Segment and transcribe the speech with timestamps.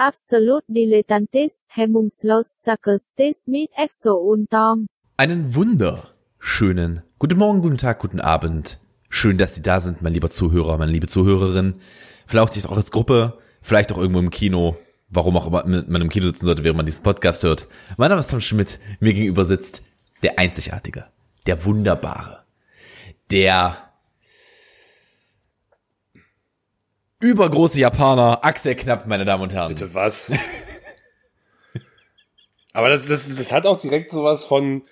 [0.00, 4.86] Absolut dilettantes, hemmungslos sarkastes mit Exo-Untom.
[5.16, 8.78] Einen wunderschönen guten Morgen, guten Tag, guten Abend.
[9.08, 11.74] Schön, dass Sie da sind, mein lieber Zuhörer, meine liebe Zuhörerin.
[12.28, 14.76] Vielleicht auch als Gruppe, vielleicht auch irgendwo im Kino.
[15.08, 17.66] Warum auch immer man im Kino sitzen sollte, während man diesen Podcast hört.
[17.96, 18.78] Mein Name ist Tom Schmidt.
[19.00, 19.82] Mir gegenüber sitzt
[20.22, 21.06] der Einzigartige,
[21.48, 22.44] der Wunderbare,
[23.32, 23.87] der
[27.20, 29.68] übergroße Japaner, Axel Knapp, meine Damen und Herren.
[29.68, 30.32] Bitte was?
[32.72, 34.82] Aber das, das, das hat auch direkt sowas von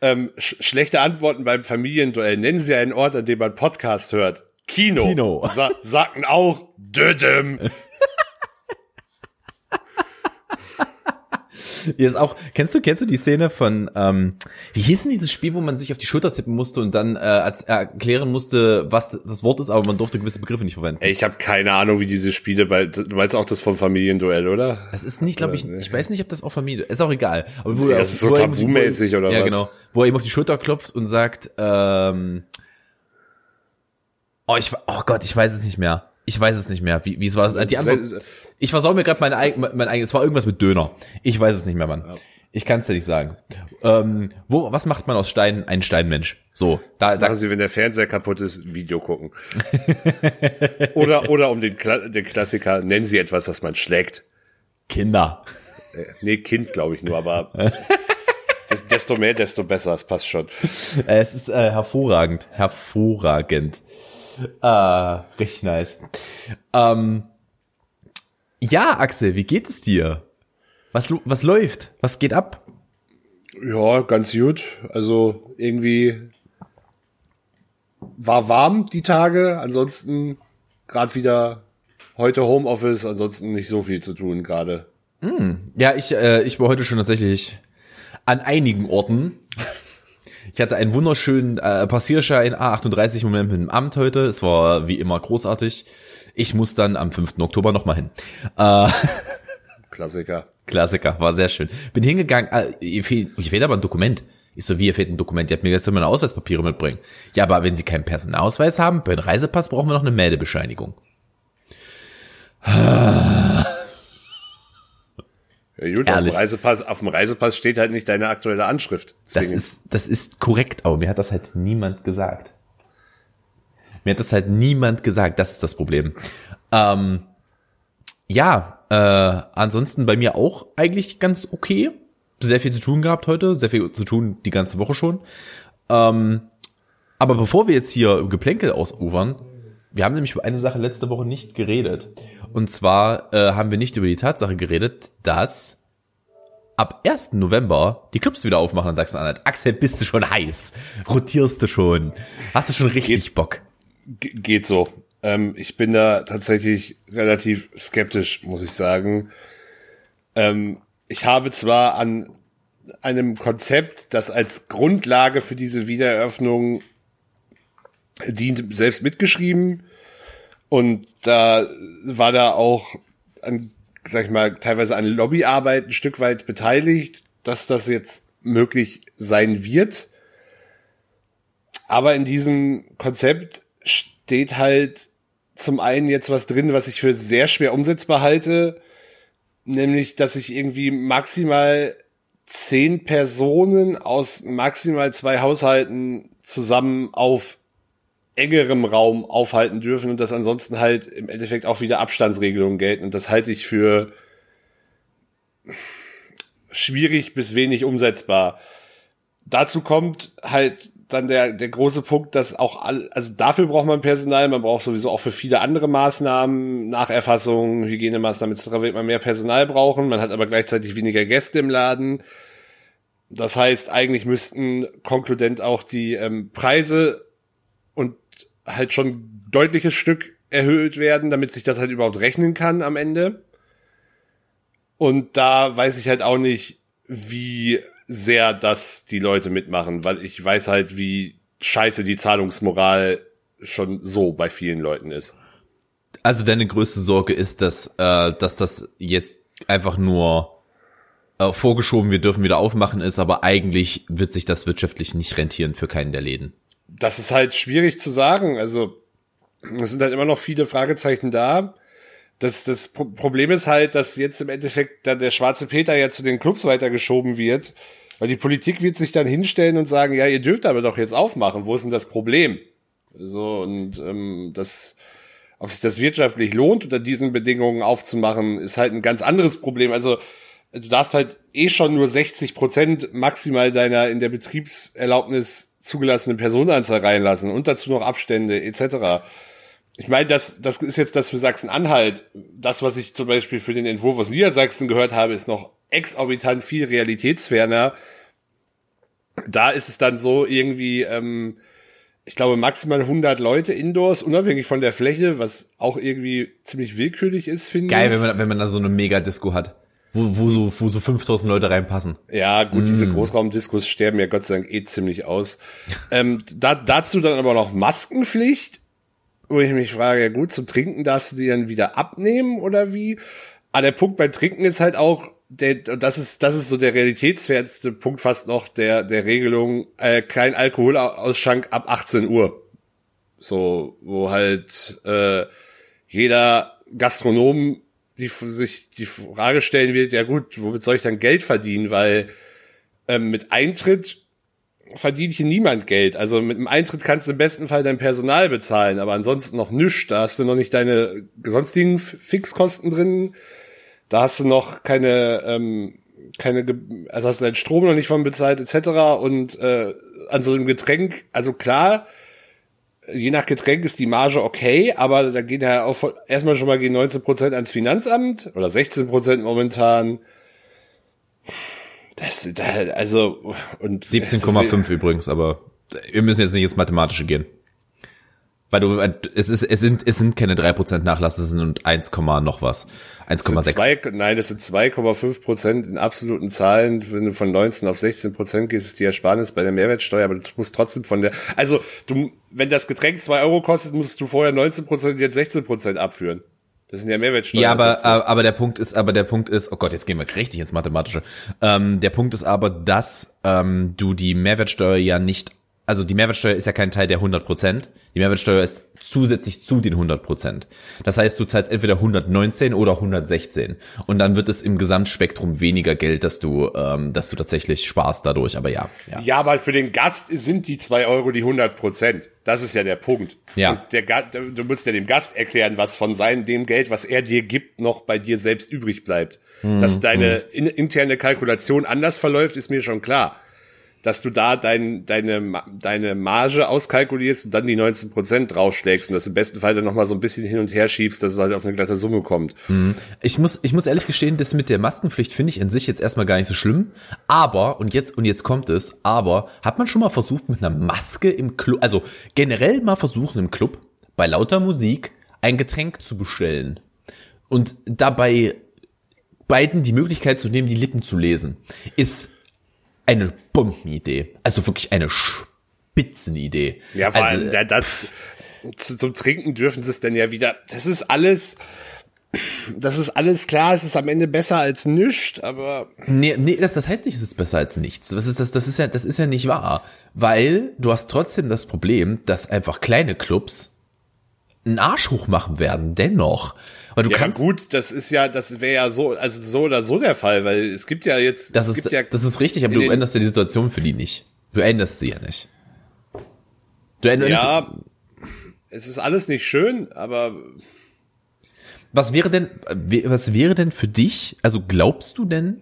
[0.00, 2.36] ähm, sch schlechte Antworten beim Familienduell.
[2.36, 4.44] Nennen Sie einen Ort, an dem man Podcast hört.
[4.66, 5.04] Kino.
[5.04, 5.48] Kino.
[5.52, 7.58] Sa sagten auch Dödem.
[11.96, 14.34] Hier ist auch, kennst du, kennst du die Szene von, ähm,
[14.72, 17.16] wie hieß denn dieses Spiel, wo man sich auf die Schulter tippen musste und dann
[17.16, 21.02] äh, als, erklären musste, was das Wort ist, aber man durfte gewisse Begriffe nicht verwenden?
[21.02, 24.48] Ey, ich habe keine Ahnung, wie diese Spiele, bei, du meinst auch das vom Familienduell,
[24.48, 24.78] oder?
[24.92, 27.46] Das ist nicht, glaube ich, ich weiß nicht, ob das auch Familie, ist auch egal.
[27.64, 29.38] Aber wo, ja, das ist so tabumäßig oder ja, was?
[29.38, 29.70] Ja, genau.
[29.92, 32.44] Wo er ihm auf die Schulter klopft und sagt, ähm,
[34.46, 36.10] oh, ich, oh Gott, ich weiß es nicht mehr.
[36.24, 37.00] Ich weiß es nicht mehr.
[37.04, 37.48] Wie, wie es war.
[37.64, 38.22] Die Antwort,
[38.58, 40.10] ich versau mir gerade mein, mein, mein eigenes.
[40.10, 40.90] Es war irgendwas mit Döner.
[41.22, 42.04] Ich weiß es nicht mehr, Mann.
[42.06, 42.14] Ja.
[42.50, 43.36] Ich kann es dir nicht sagen.
[43.82, 46.42] Ähm, wo, was macht man aus Steinen ein Steinmensch?
[46.52, 49.32] So, da, was da machen Sie, wenn der Fernseher kaputt ist, Video gucken.
[50.94, 54.24] oder oder um den, Kla den Klassiker nennen Sie etwas, das man schlägt.
[54.88, 55.44] Kinder.
[55.94, 57.52] Äh, nee, Kind glaube ich nur, aber
[58.90, 59.92] desto mehr, desto besser.
[59.92, 60.48] Es passt schon.
[61.06, 63.82] Es ist äh, hervorragend, hervorragend.
[64.62, 65.98] Ah, richtig nice.
[66.72, 67.24] Ähm,
[68.60, 70.22] ja, Axel, wie geht es dir?
[70.92, 71.92] Was, was läuft?
[72.00, 72.66] Was geht ab?
[73.62, 74.62] Ja, ganz gut.
[74.90, 76.30] Also irgendwie
[78.00, 79.60] war warm die Tage.
[79.60, 80.38] Ansonsten
[80.86, 81.64] gerade wieder
[82.16, 83.04] heute Homeoffice.
[83.04, 84.86] Ansonsten nicht so viel zu tun gerade.
[85.20, 87.58] Mm, ja, ich, äh, ich war heute schon tatsächlich
[88.24, 89.38] an einigen Orten.
[90.52, 94.20] Ich hatte einen wunderschönen äh, Passierschein A38 Moment mit dem Amt heute.
[94.20, 95.84] Es war wie immer großartig.
[96.38, 97.34] Ich muss dann am 5.
[97.40, 98.10] Oktober nochmal hin.
[98.56, 98.88] Äh,
[99.90, 100.46] Klassiker.
[100.66, 101.68] Klassiker, war sehr schön.
[101.92, 104.22] Bin hingegangen, äh, ihr fehlt, ihr fehlt aber ein Dokument.
[104.54, 105.50] Ich so, wie, ihr fehlt ein Dokument?
[105.50, 106.98] Ihr habt mir gesagt, meine Ausweispapiere mitbringen.
[107.34, 110.94] Ja, aber wenn Sie keinen Personalausweis haben, bei einem Reisepass brauchen wir noch eine Meldebescheinigung.
[112.64, 113.64] Ja,
[115.94, 119.14] gut, auf dem, Reisepass, auf dem Reisepass steht halt nicht deine aktuelle Anschrift.
[119.32, 122.54] Das ist, das ist korrekt, aber mir hat das halt niemand gesagt.
[124.04, 126.12] Mir hat das halt niemand gesagt, das ist das Problem.
[126.72, 127.24] Ähm,
[128.28, 131.90] ja, äh, ansonsten bei mir auch eigentlich ganz okay.
[132.40, 135.20] Sehr viel zu tun gehabt heute, sehr viel zu tun die ganze Woche schon.
[135.88, 136.42] Ähm,
[137.18, 139.34] aber bevor wir jetzt hier im Geplänkel ausufern,
[139.90, 142.08] wir haben nämlich über eine Sache letzte Woche nicht geredet.
[142.52, 145.78] Und zwar äh, haben wir nicht über die Tatsache geredet, dass
[146.76, 147.32] ab 1.
[147.32, 149.40] November die Clubs wieder aufmachen in Sachsen-Anhalt.
[149.44, 150.72] Axel, bist du schon heiß?
[151.08, 152.12] Rotierst du schon?
[152.54, 153.62] Hast du schon richtig Bock?
[154.20, 154.88] Geht so.
[155.22, 159.30] Ähm, ich bin da tatsächlich relativ skeptisch, muss ich sagen.
[160.34, 162.30] Ähm, ich habe zwar an
[163.02, 166.82] einem Konzept, das als Grundlage für diese Wiedereröffnung
[168.26, 169.82] dient, selbst mitgeschrieben.
[170.68, 171.66] Und da
[172.04, 172.94] war da auch
[173.42, 173.70] an,
[174.08, 179.64] sag ich mal, teilweise an Lobbyarbeit ein Stück weit beteiligt, dass das jetzt möglich sein
[179.64, 180.08] wird.
[181.88, 185.08] Aber in diesem Konzept steht halt
[185.54, 188.80] zum einen jetzt was drin, was ich für sehr schwer umsetzbar halte,
[189.64, 191.96] nämlich, dass ich irgendwie maximal
[192.46, 197.58] zehn Personen aus maximal zwei Haushalten zusammen auf
[198.36, 203.04] engerem Raum aufhalten dürfen und dass ansonsten halt im Endeffekt auch wieder Abstandsregelungen gelten.
[203.04, 204.12] Und das halte ich für
[206.70, 208.60] schwierig bis wenig umsetzbar.
[209.44, 214.02] Dazu kommt halt dann der, der große Punkt, dass auch all, also dafür braucht man
[214.02, 218.70] Personal, man braucht sowieso auch für viele andere Maßnahmen, Nacherfassung, Hygienemaßnahmen etc.
[218.82, 222.22] wird man mehr Personal brauchen, man hat aber gleichzeitig weniger Gäste im Laden.
[223.30, 227.26] Das heißt, eigentlich müssten konkludent auch die ähm, Preise
[227.94, 228.14] und
[228.66, 233.42] halt schon deutliches Stück erhöht werden, damit sich das halt überhaupt rechnen kann am Ende.
[234.98, 240.42] Und da weiß ich halt auch nicht, wie sehr das die Leute mitmachen, weil ich
[240.42, 243.20] weiß halt, wie scheiße die Zahlungsmoral
[243.60, 245.34] schon so bei vielen Leuten ist.
[246.22, 250.62] Also deine größte Sorge ist, dass, äh, dass das jetzt einfach nur
[251.38, 255.74] äh, vorgeschoben, wir dürfen wieder aufmachen ist, aber eigentlich wird sich das wirtschaftlich nicht rentieren
[255.74, 256.54] für keinen der Läden
[256.88, 258.58] das ist halt schwierig zu sagen.
[258.58, 259.02] Also
[259.80, 261.74] es sind halt immer noch viele Fragezeichen da.
[262.38, 266.22] das, das Problem ist halt, dass jetzt im Endeffekt dann der schwarze Peter ja zu
[266.22, 267.74] den Clubs weitergeschoben wird,
[268.18, 271.14] weil die Politik wird sich dann hinstellen und sagen, ja, ihr dürft aber doch jetzt
[271.14, 272.58] aufmachen, wo ist denn das Problem?
[273.14, 274.96] So, und ähm, das,
[275.58, 279.92] ob sich das wirtschaftlich lohnt, unter diesen Bedingungen aufzumachen, ist halt ein ganz anderes Problem.
[279.92, 280.18] Also
[280.72, 287.00] du darfst halt eh schon nur 60 Prozent maximal deiner in der Betriebserlaubnis zugelassenen Personenanzahl
[287.00, 289.24] reinlassen und dazu noch Abstände etc.
[289.96, 292.24] Ich meine, das, das ist jetzt das für Sachsen-Anhalt.
[292.34, 296.62] Das, was ich zum Beispiel für den Entwurf aus Niedersachsen gehört habe, ist noch exorbitant
[296.62, 297.94] viel realitätsferner.
[299.46, 301.58] Da ist es dann so irgendwie, ähm,
[302.24, 307.48] ich glaube, maximal 100 Leute indoors, unabhängig von der Fläche, was auch irgendwie ziemlich willkürlich
[307.48, 307.90] ist, finde ich.
[307.92, 309.76] Geil, wenn man, wenn man da so eine Mega-Disco hat,
[310.12, 312.16] wo, wo, so, wo so 5000 Leute reinpassen.
[312.30, 312.86] Ja, gut, mm.
[312.86, 315.58] diese Großraumdiskos sterben ja Gott sei Dank eh ziemlich aus.
[316.10, 318.80] ähm, da, dazu dann aber noch Maskenpflicht
[319.48, 322.92] wo ich mich frage, ja gut, zum Trinken darfst du die dann wieder abnehmen oder
[322.92, 323.18] wie?
[323.72, 326.94] Aber der Punkt beim Trinken ist halt auch, der, das ist, das ist so der
[326.94, 332.62] realitätswerteste Punkt fast noch der, der Regelung, äh, kein Alkoholausschank ab 18 Uhr.
[333.38, 335.44] So, wo halt äh,
[336.08, 337.82] jeder Gastronom
[338.18, 341.90] die sich die Frage stellen wird, ja gut, womit soll ich dann Geld verdienen?
[341.90, 342.28] Weil
[343.06, 344.24] ähm, mit Eintritt
[344.94, 346.16] verdient hier niemand Geld.
[346.16, 349.70] Also mit dem Eintritt kannst du im besten Fall dein Personal bezahlen, aber ansonsten noch
[349.70, 350.08] nichts.
[350.08, 353.34] Da hast du noch nicht deine sonstigen Fixkosten drin.
[354.08, 355.98] Da hast du noch keine, ähm,
[356.38, 356.64] keine,
[357.10, 358.88] also hast du deinen Strom noch nicht von bezahlt etc.
[359.20, 359.94] Und äh,
[360.30, 362.06] an so einem Getränk, also klar,
[363.12, 365.96] je nach Getränk ist die Marge okay, aber da geht ja auch
[366.26, 370.18] erstmal schon mal gehen 19 Prozent ans Finanzamt oder 16 Prozent momentan.
[372.16, 372.64] Das, da,
[372.94, 374.04] also, und.
[374.04, 375.60] 17,5 so übrigens, aber
[376.12, 377.46] wir müssen jetzt nicht ins Mathematische gehen.
[378.70, 379.00] Weil du,
[379.34, 382.86] es ist, es sind, es sind keine 3% Nachlass, es sind 1, noch was.
[383.28, 384.10] 1,6.
[384.12, 387.02] Nein, das sind 2,5 Prozent in absoluten Zahlen.
[387.10, 390.34] Wenn du von 19 auf 16 Prozent gehst, ist die Ersparnis bei der Mehrwertsteuer, aber
[390.34, 394.26] du musst trotzdem von der, also du, wenn das Getränk 2 Euro kostet, musst du
[394.26, 396.42] vorher 19 Prozent, jetzt 16 Prozent abführen.
[396.90, 397.60] Das sind ja Mehrwertsteuer.
[397.60, 400.36] Ja, aber, aber der Punkt ist, aber der Punkt ist, oh Gott, jetzt gehen wir
[400.36, 401.22] richtig ins Mathematische.
[401.60, 405.50] Ähm, der Punkt ist aber, dass ähm, du die Mehrwertsteuer ja nicht
[405.88, 407.88] also die Mehrwertsteuer ist ja kein Teil der 100 Prozent.
[408.14, 410.66] Die Mehrwertsteuer ist zusätzlich zu den 100 Prozent.
[411.02, 413.76] Das heißt, du zahlst entweder 119 oder 116
[414.06, 418.26] und dann wird es im Gesamtspektrum weniger Geld, dass du, ähm, dass du tatsächlich sparst
[418.26, 418.58] dadurch.
[418.58, 419.20] Aber ja, ja.
[419.20, 422.28] Ja, aber für den Gast sind die zwei Euro die 100 Prozent.
[422.44, 423.38] Das ist ja der Punkt.
[423.56, 423.70] Ja.
[423.70, 427.06] Und der Gast, du musst ja dem Gast erklären, was von seinem dem Geld, was
[427.06, 429.38] er dir gibt, noch bei dir selbst übrig bleibt.
[429.62, 429.80] Mhm.
[429.80, 433.40] Dass deine in, interne Kalkulation anders verläuft, ist mir schon klar
[434.02, 439.14] dass du da dein, deine, deine Marge auskalkulierst und dann die 19 Prozent draufschlägst und
[439.14, 441.38] das im besten Fall dann nochmal so ein bisschen hin und her schiebst, dass es
[441.38, 442.54] halt auf eine glatte Summe kommt.
[442.68, 442.94] Mhm.
[443.22, 446.00] Ich muss, ich muss ehrlich gestehen, das mit der Maskenpflicht finde ich in sich jetzt
[446.00, 446.92] erstmal gar nicht so schlimm.
[447.26, 450.74] Aber, und jetzt, und jetzt kommt es, aber hat man schon mal versucht mit einer
[450.74, 452.02] Maske im Club, also
[452.34, 453.78] generell mal versucht im Club
[454.16, 456.80] bei lauter Musik ein Getränk zu bestellen
[457.48, 458.56] und dabei
[459.48, 461.56] beiden die Möglichkeit zu nehmen, die Lippen zu lesen,
[461.96, 462.30] ist
[463.08, 464.34] eine Bombenidee.
[464.42, 466.82] Also wirklich eine Spitzenidee.
[466.94, 468.08] Ja, vor also, allem, das,
[468.76, 470.56] zu, zum Trinken dürfen sie es denn ja wieder.
[470.68, 471.56] Das ist alles,
[472.76, 475.88] das ist alles klar, es ist am Ende besser als nichts, aber.
[476.06, 478.08] Nee, nee, das, das heißt nicht, es ist besser als nichts.
[478.10, 479.82] Das ist, das, das ist ja, das ist ja nicht wahr.
[480.12, 483.72] Weil du hast trotzdem das Problem, dass einfach kleine Clubs
[484.66, 486.54] einen Arsch hoch machen werden, dennoch.
[486.98, 487.38] Weil du ja, kannst.
[487.38, 490.72] gut, das ist ja, das wäre ja so, also so oder so der Fall, weil
[490.72, 491.54] es gibt ja jetzt.
[491.54, 494.24] Das ist, ja das ist richtig, aber du änderst ja die Situation für die nicht.
[494.52, 495.48] Du änderst sie ja nicht.
[497.00, 497.30] Du änderst.
[497.30, 497.72] Ja,
[498.70, 500.34] es ist alles nicht schön, aber.
[501.92, 502.48] Was wäre denn,
[503.04, 505.60] was wäre denn für dich, also glaubst du denn,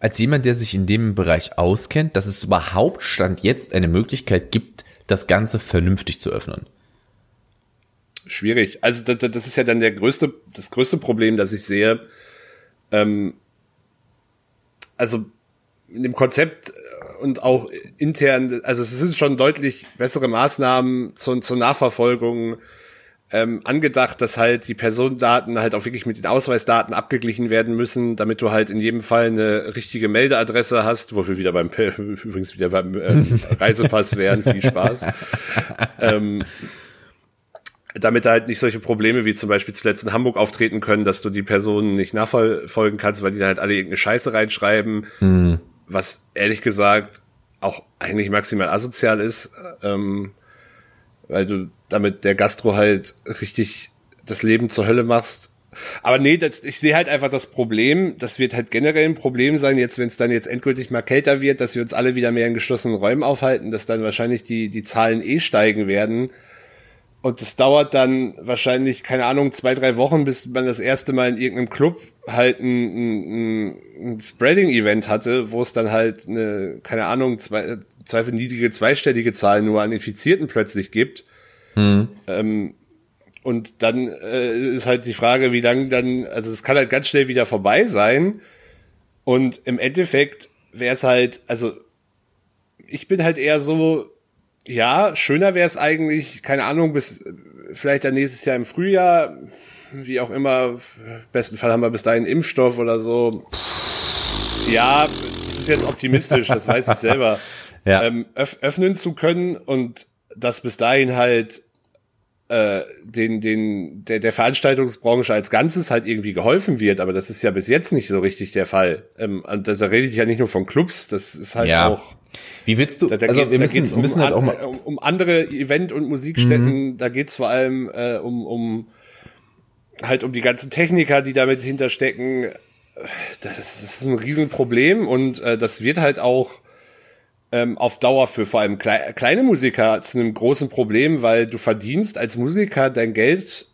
[0.00, 4.52] als jemand, der sich in dem Bereich auskennt, dass es überhaupt Stand jetzt eine Möglichkeit
[4.52, 6.66] gibt, das Ganze vernünftig zu öffnen?
[8.26, 8.78] Schwierig.
[8.82, 12.00] Also das, das ist ja dann der größte, das größte Problem, das ich sehe.
[12.92, 13.34] Ähm,
[14.96, 15.26] also
[15.88, 16.72] in dem Konzept
[17.20, 22.58] und auch intern, also es sind schon deutlich bessere Maßnahmen zur, zur Nachverfolgung
[23.32, 28.16] ähm, angedacht, dass halt die Personendaten halt auch wirklich mit den Ausweisdaten abgeglichen werden müssen,
[28.16, 32.68] damit du halt in jedem Fall eine richtige Meldeadresse hast, wofür wieder beim übrigens wieder
[32.68, 33.24] beim äh,
[33.58, 34.42] Reisepass wären.
[34.42, 35.06] Viel Spaß.
[36.00, 36.44] ähm,
[37.94, 41.30] damit halt nicht solche Probleme wie zum Beispiel zuletzt in Hamburg auftreten können, dass du
[41.30, 45.60] die Personen nicht nachverfolgen kannst, weil die da halt alle irgendeine Scheiße reinschreiben, mhm.
[45.86, 47.20] was ehrlich gesagt
[47.60, 50.32] auch eigentlich maximal asozial ist, ähm,
[51.28, 53.90] weil du damit der Gastro halt richtig
[54.26, 55.54] das Leben zur Hölle machst.
[56.02, 59.58] Aber nee, das, ich sehe halt einfach das Problem, das wird halt generell ein Problem
[59.58, 62.30] sein, jetzt, wenn es dann jetzt endgültig mal kälter wird, dass wir uns alle wieder
[62.30, 66.30] mehr in geschlossenen Räumen aufhalten, dass dann wahrscheinlich die, die Zahlen eh steigen werden.
[67.24, 71.30] Und es dauert dann wahrscheinlich, keine Ahnung, zwei, drei Wochen, bis man das erste Mal
[71.30, 77.06] in irgendeinem Club halt ein, ein, ein Spreading-Event hatte, wo es dann halt eine, keine
[77.06, 81.24] Ahnung, zwei, zweifel niedrige zweistellige Zahl nur an Infizierten plötzlich gibt.
[81.76, 82.08] Hm.
[82.26, 82.74] Ähm,
[83.42, 87.08] und dann äh, ist halt die Frage, wie lang dann, also es kann halt ganz
[87.08, 88.42] schnell wieder vorbei sein.
[89.24, 91.72] Und im Endeffekt wäre es halt, also
[92.86, 94.10] ich bin halt eher so,
[94.66, 97.24] ja, schöner wäre es eigentlich, keine Ahnung, bis
[97.72, 99.36] vielleicht dann nächstes Jahr im Frühjahr,
[99.92, 103.46] wie auch immer, im besten Fall haben wir bis dahin Impfstoff oder so.
[104.68, 105.06] Ja,
[105.46, 107.38] das ist jetzt optimistisch, das weiß ich selber.
[107.86, 108.02] Ja.
[108.04, 111.62] Ähm, öff öffnen zu können und dass bis dahin halt
[112.48, 117.42] äh, den, den, der, der Veranstaltungsbranche als Ganzes halt irgendwie geholfen wird, aber das ist
[117.42, 119.04] ja bis jetzt nicht so richtig der Fall.
[119.18, 121.88] Ähm, und da redet ja nicht nur von Clubs, das ist halt ja.
[121.88, 122.14] auch.
[122.64, 123.06] Wie willst du?
[123.06, 125.92] Da, da also geht, wir müssen, um, müssen halt auch mal um, um andere Event-
[125.92, 126.88] und Musikstätten.
[126.88, 126.98] Mhm.
[126.98, 128.88] Da geht's vor allem äh, um, um
[130.02, 132.48] halt um die ganzen Techniker, die damit hinterstecken.
[133.40, 136.60] Das ist ein Riesenproblem und äh, das wird halt auch
[137.54, 141.56] ähm, auf Dauer für vor allem klei kleine Musiker zu einem großen Problem, weil du
[141.56, 143.66] verdienst als Musiker dein Geld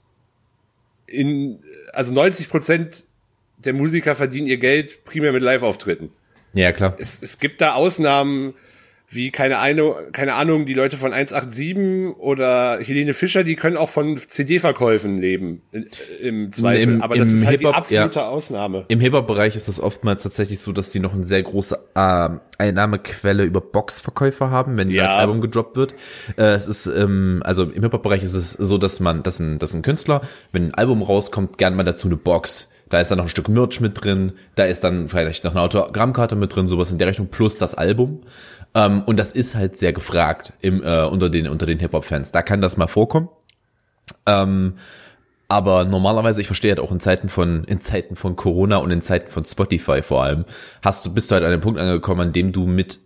[1.07, 1.61] in,
[1.95, 3.05] also 90 Prozent
[3.57, 6.11] der Musiker verdienen ihr Geld primär mit Live-Auftritten.
[6.53, 6.95] Ja, klar.
[6.99, 8.55] Es, es gibt da Ausnahmen,
[9.13, 13.89] wie keine, eine, keine Ahnung, die Leute von 187 oder Helene Fischer, die können auch
[13.89, 15.63] von CD-Verkäufen leben,
[16.23, 16.95] im Zweifel.
[16.95, 18.29] Im, Aber das ist halt die absolute ja.
[18.29, 18.85] Ausnahme.
[18.87, 23.43] Im Hip-Hop-Bereich ist das oftmals tatsächlich so, dass die noch eine sehr große äh, Einnahmequelle
[23.43, 25.03] über Boxverkäufe haben, wenn ja.
[25.03, 25.95] das Album gedroppt wird.
[26.37, 29.75] Äh, es ist, ähm, also im Hip-Hop-Bereich ist es so, dass man, dass ein, dass
[29.75, 30.21] ein Künstler,
[30.53, 33.49] wenn ein Album rauskommt, gern mal dazu eine Box da ist dann noch ein Stück
[33.49, 37.07] Merch mit drin, da ist dann vielleicht noch eine Autogrammkarte mit drin, sowas in der
[37.07, 38.23] Rechnung, plus das Album.
[38.75, 42.33] Ähm, und das ist halt sehr gefragt im, äh, unter den, unter den Hip-Hop-Fans.
[42.33, 43.29] Da kann das mal vorkommen.
[44.27, 44.75] Ähm,
[45.49, 49.03] aber normalerweise, ich verstehe halt auch in Zeiten von, in Zeiten von Corona und in
[49.03, 50.45] Zeiten von Spotify vor allem,
[50.83, 53.01] hast du, bist du halt an einem Punkt angekommen, an dem du mit,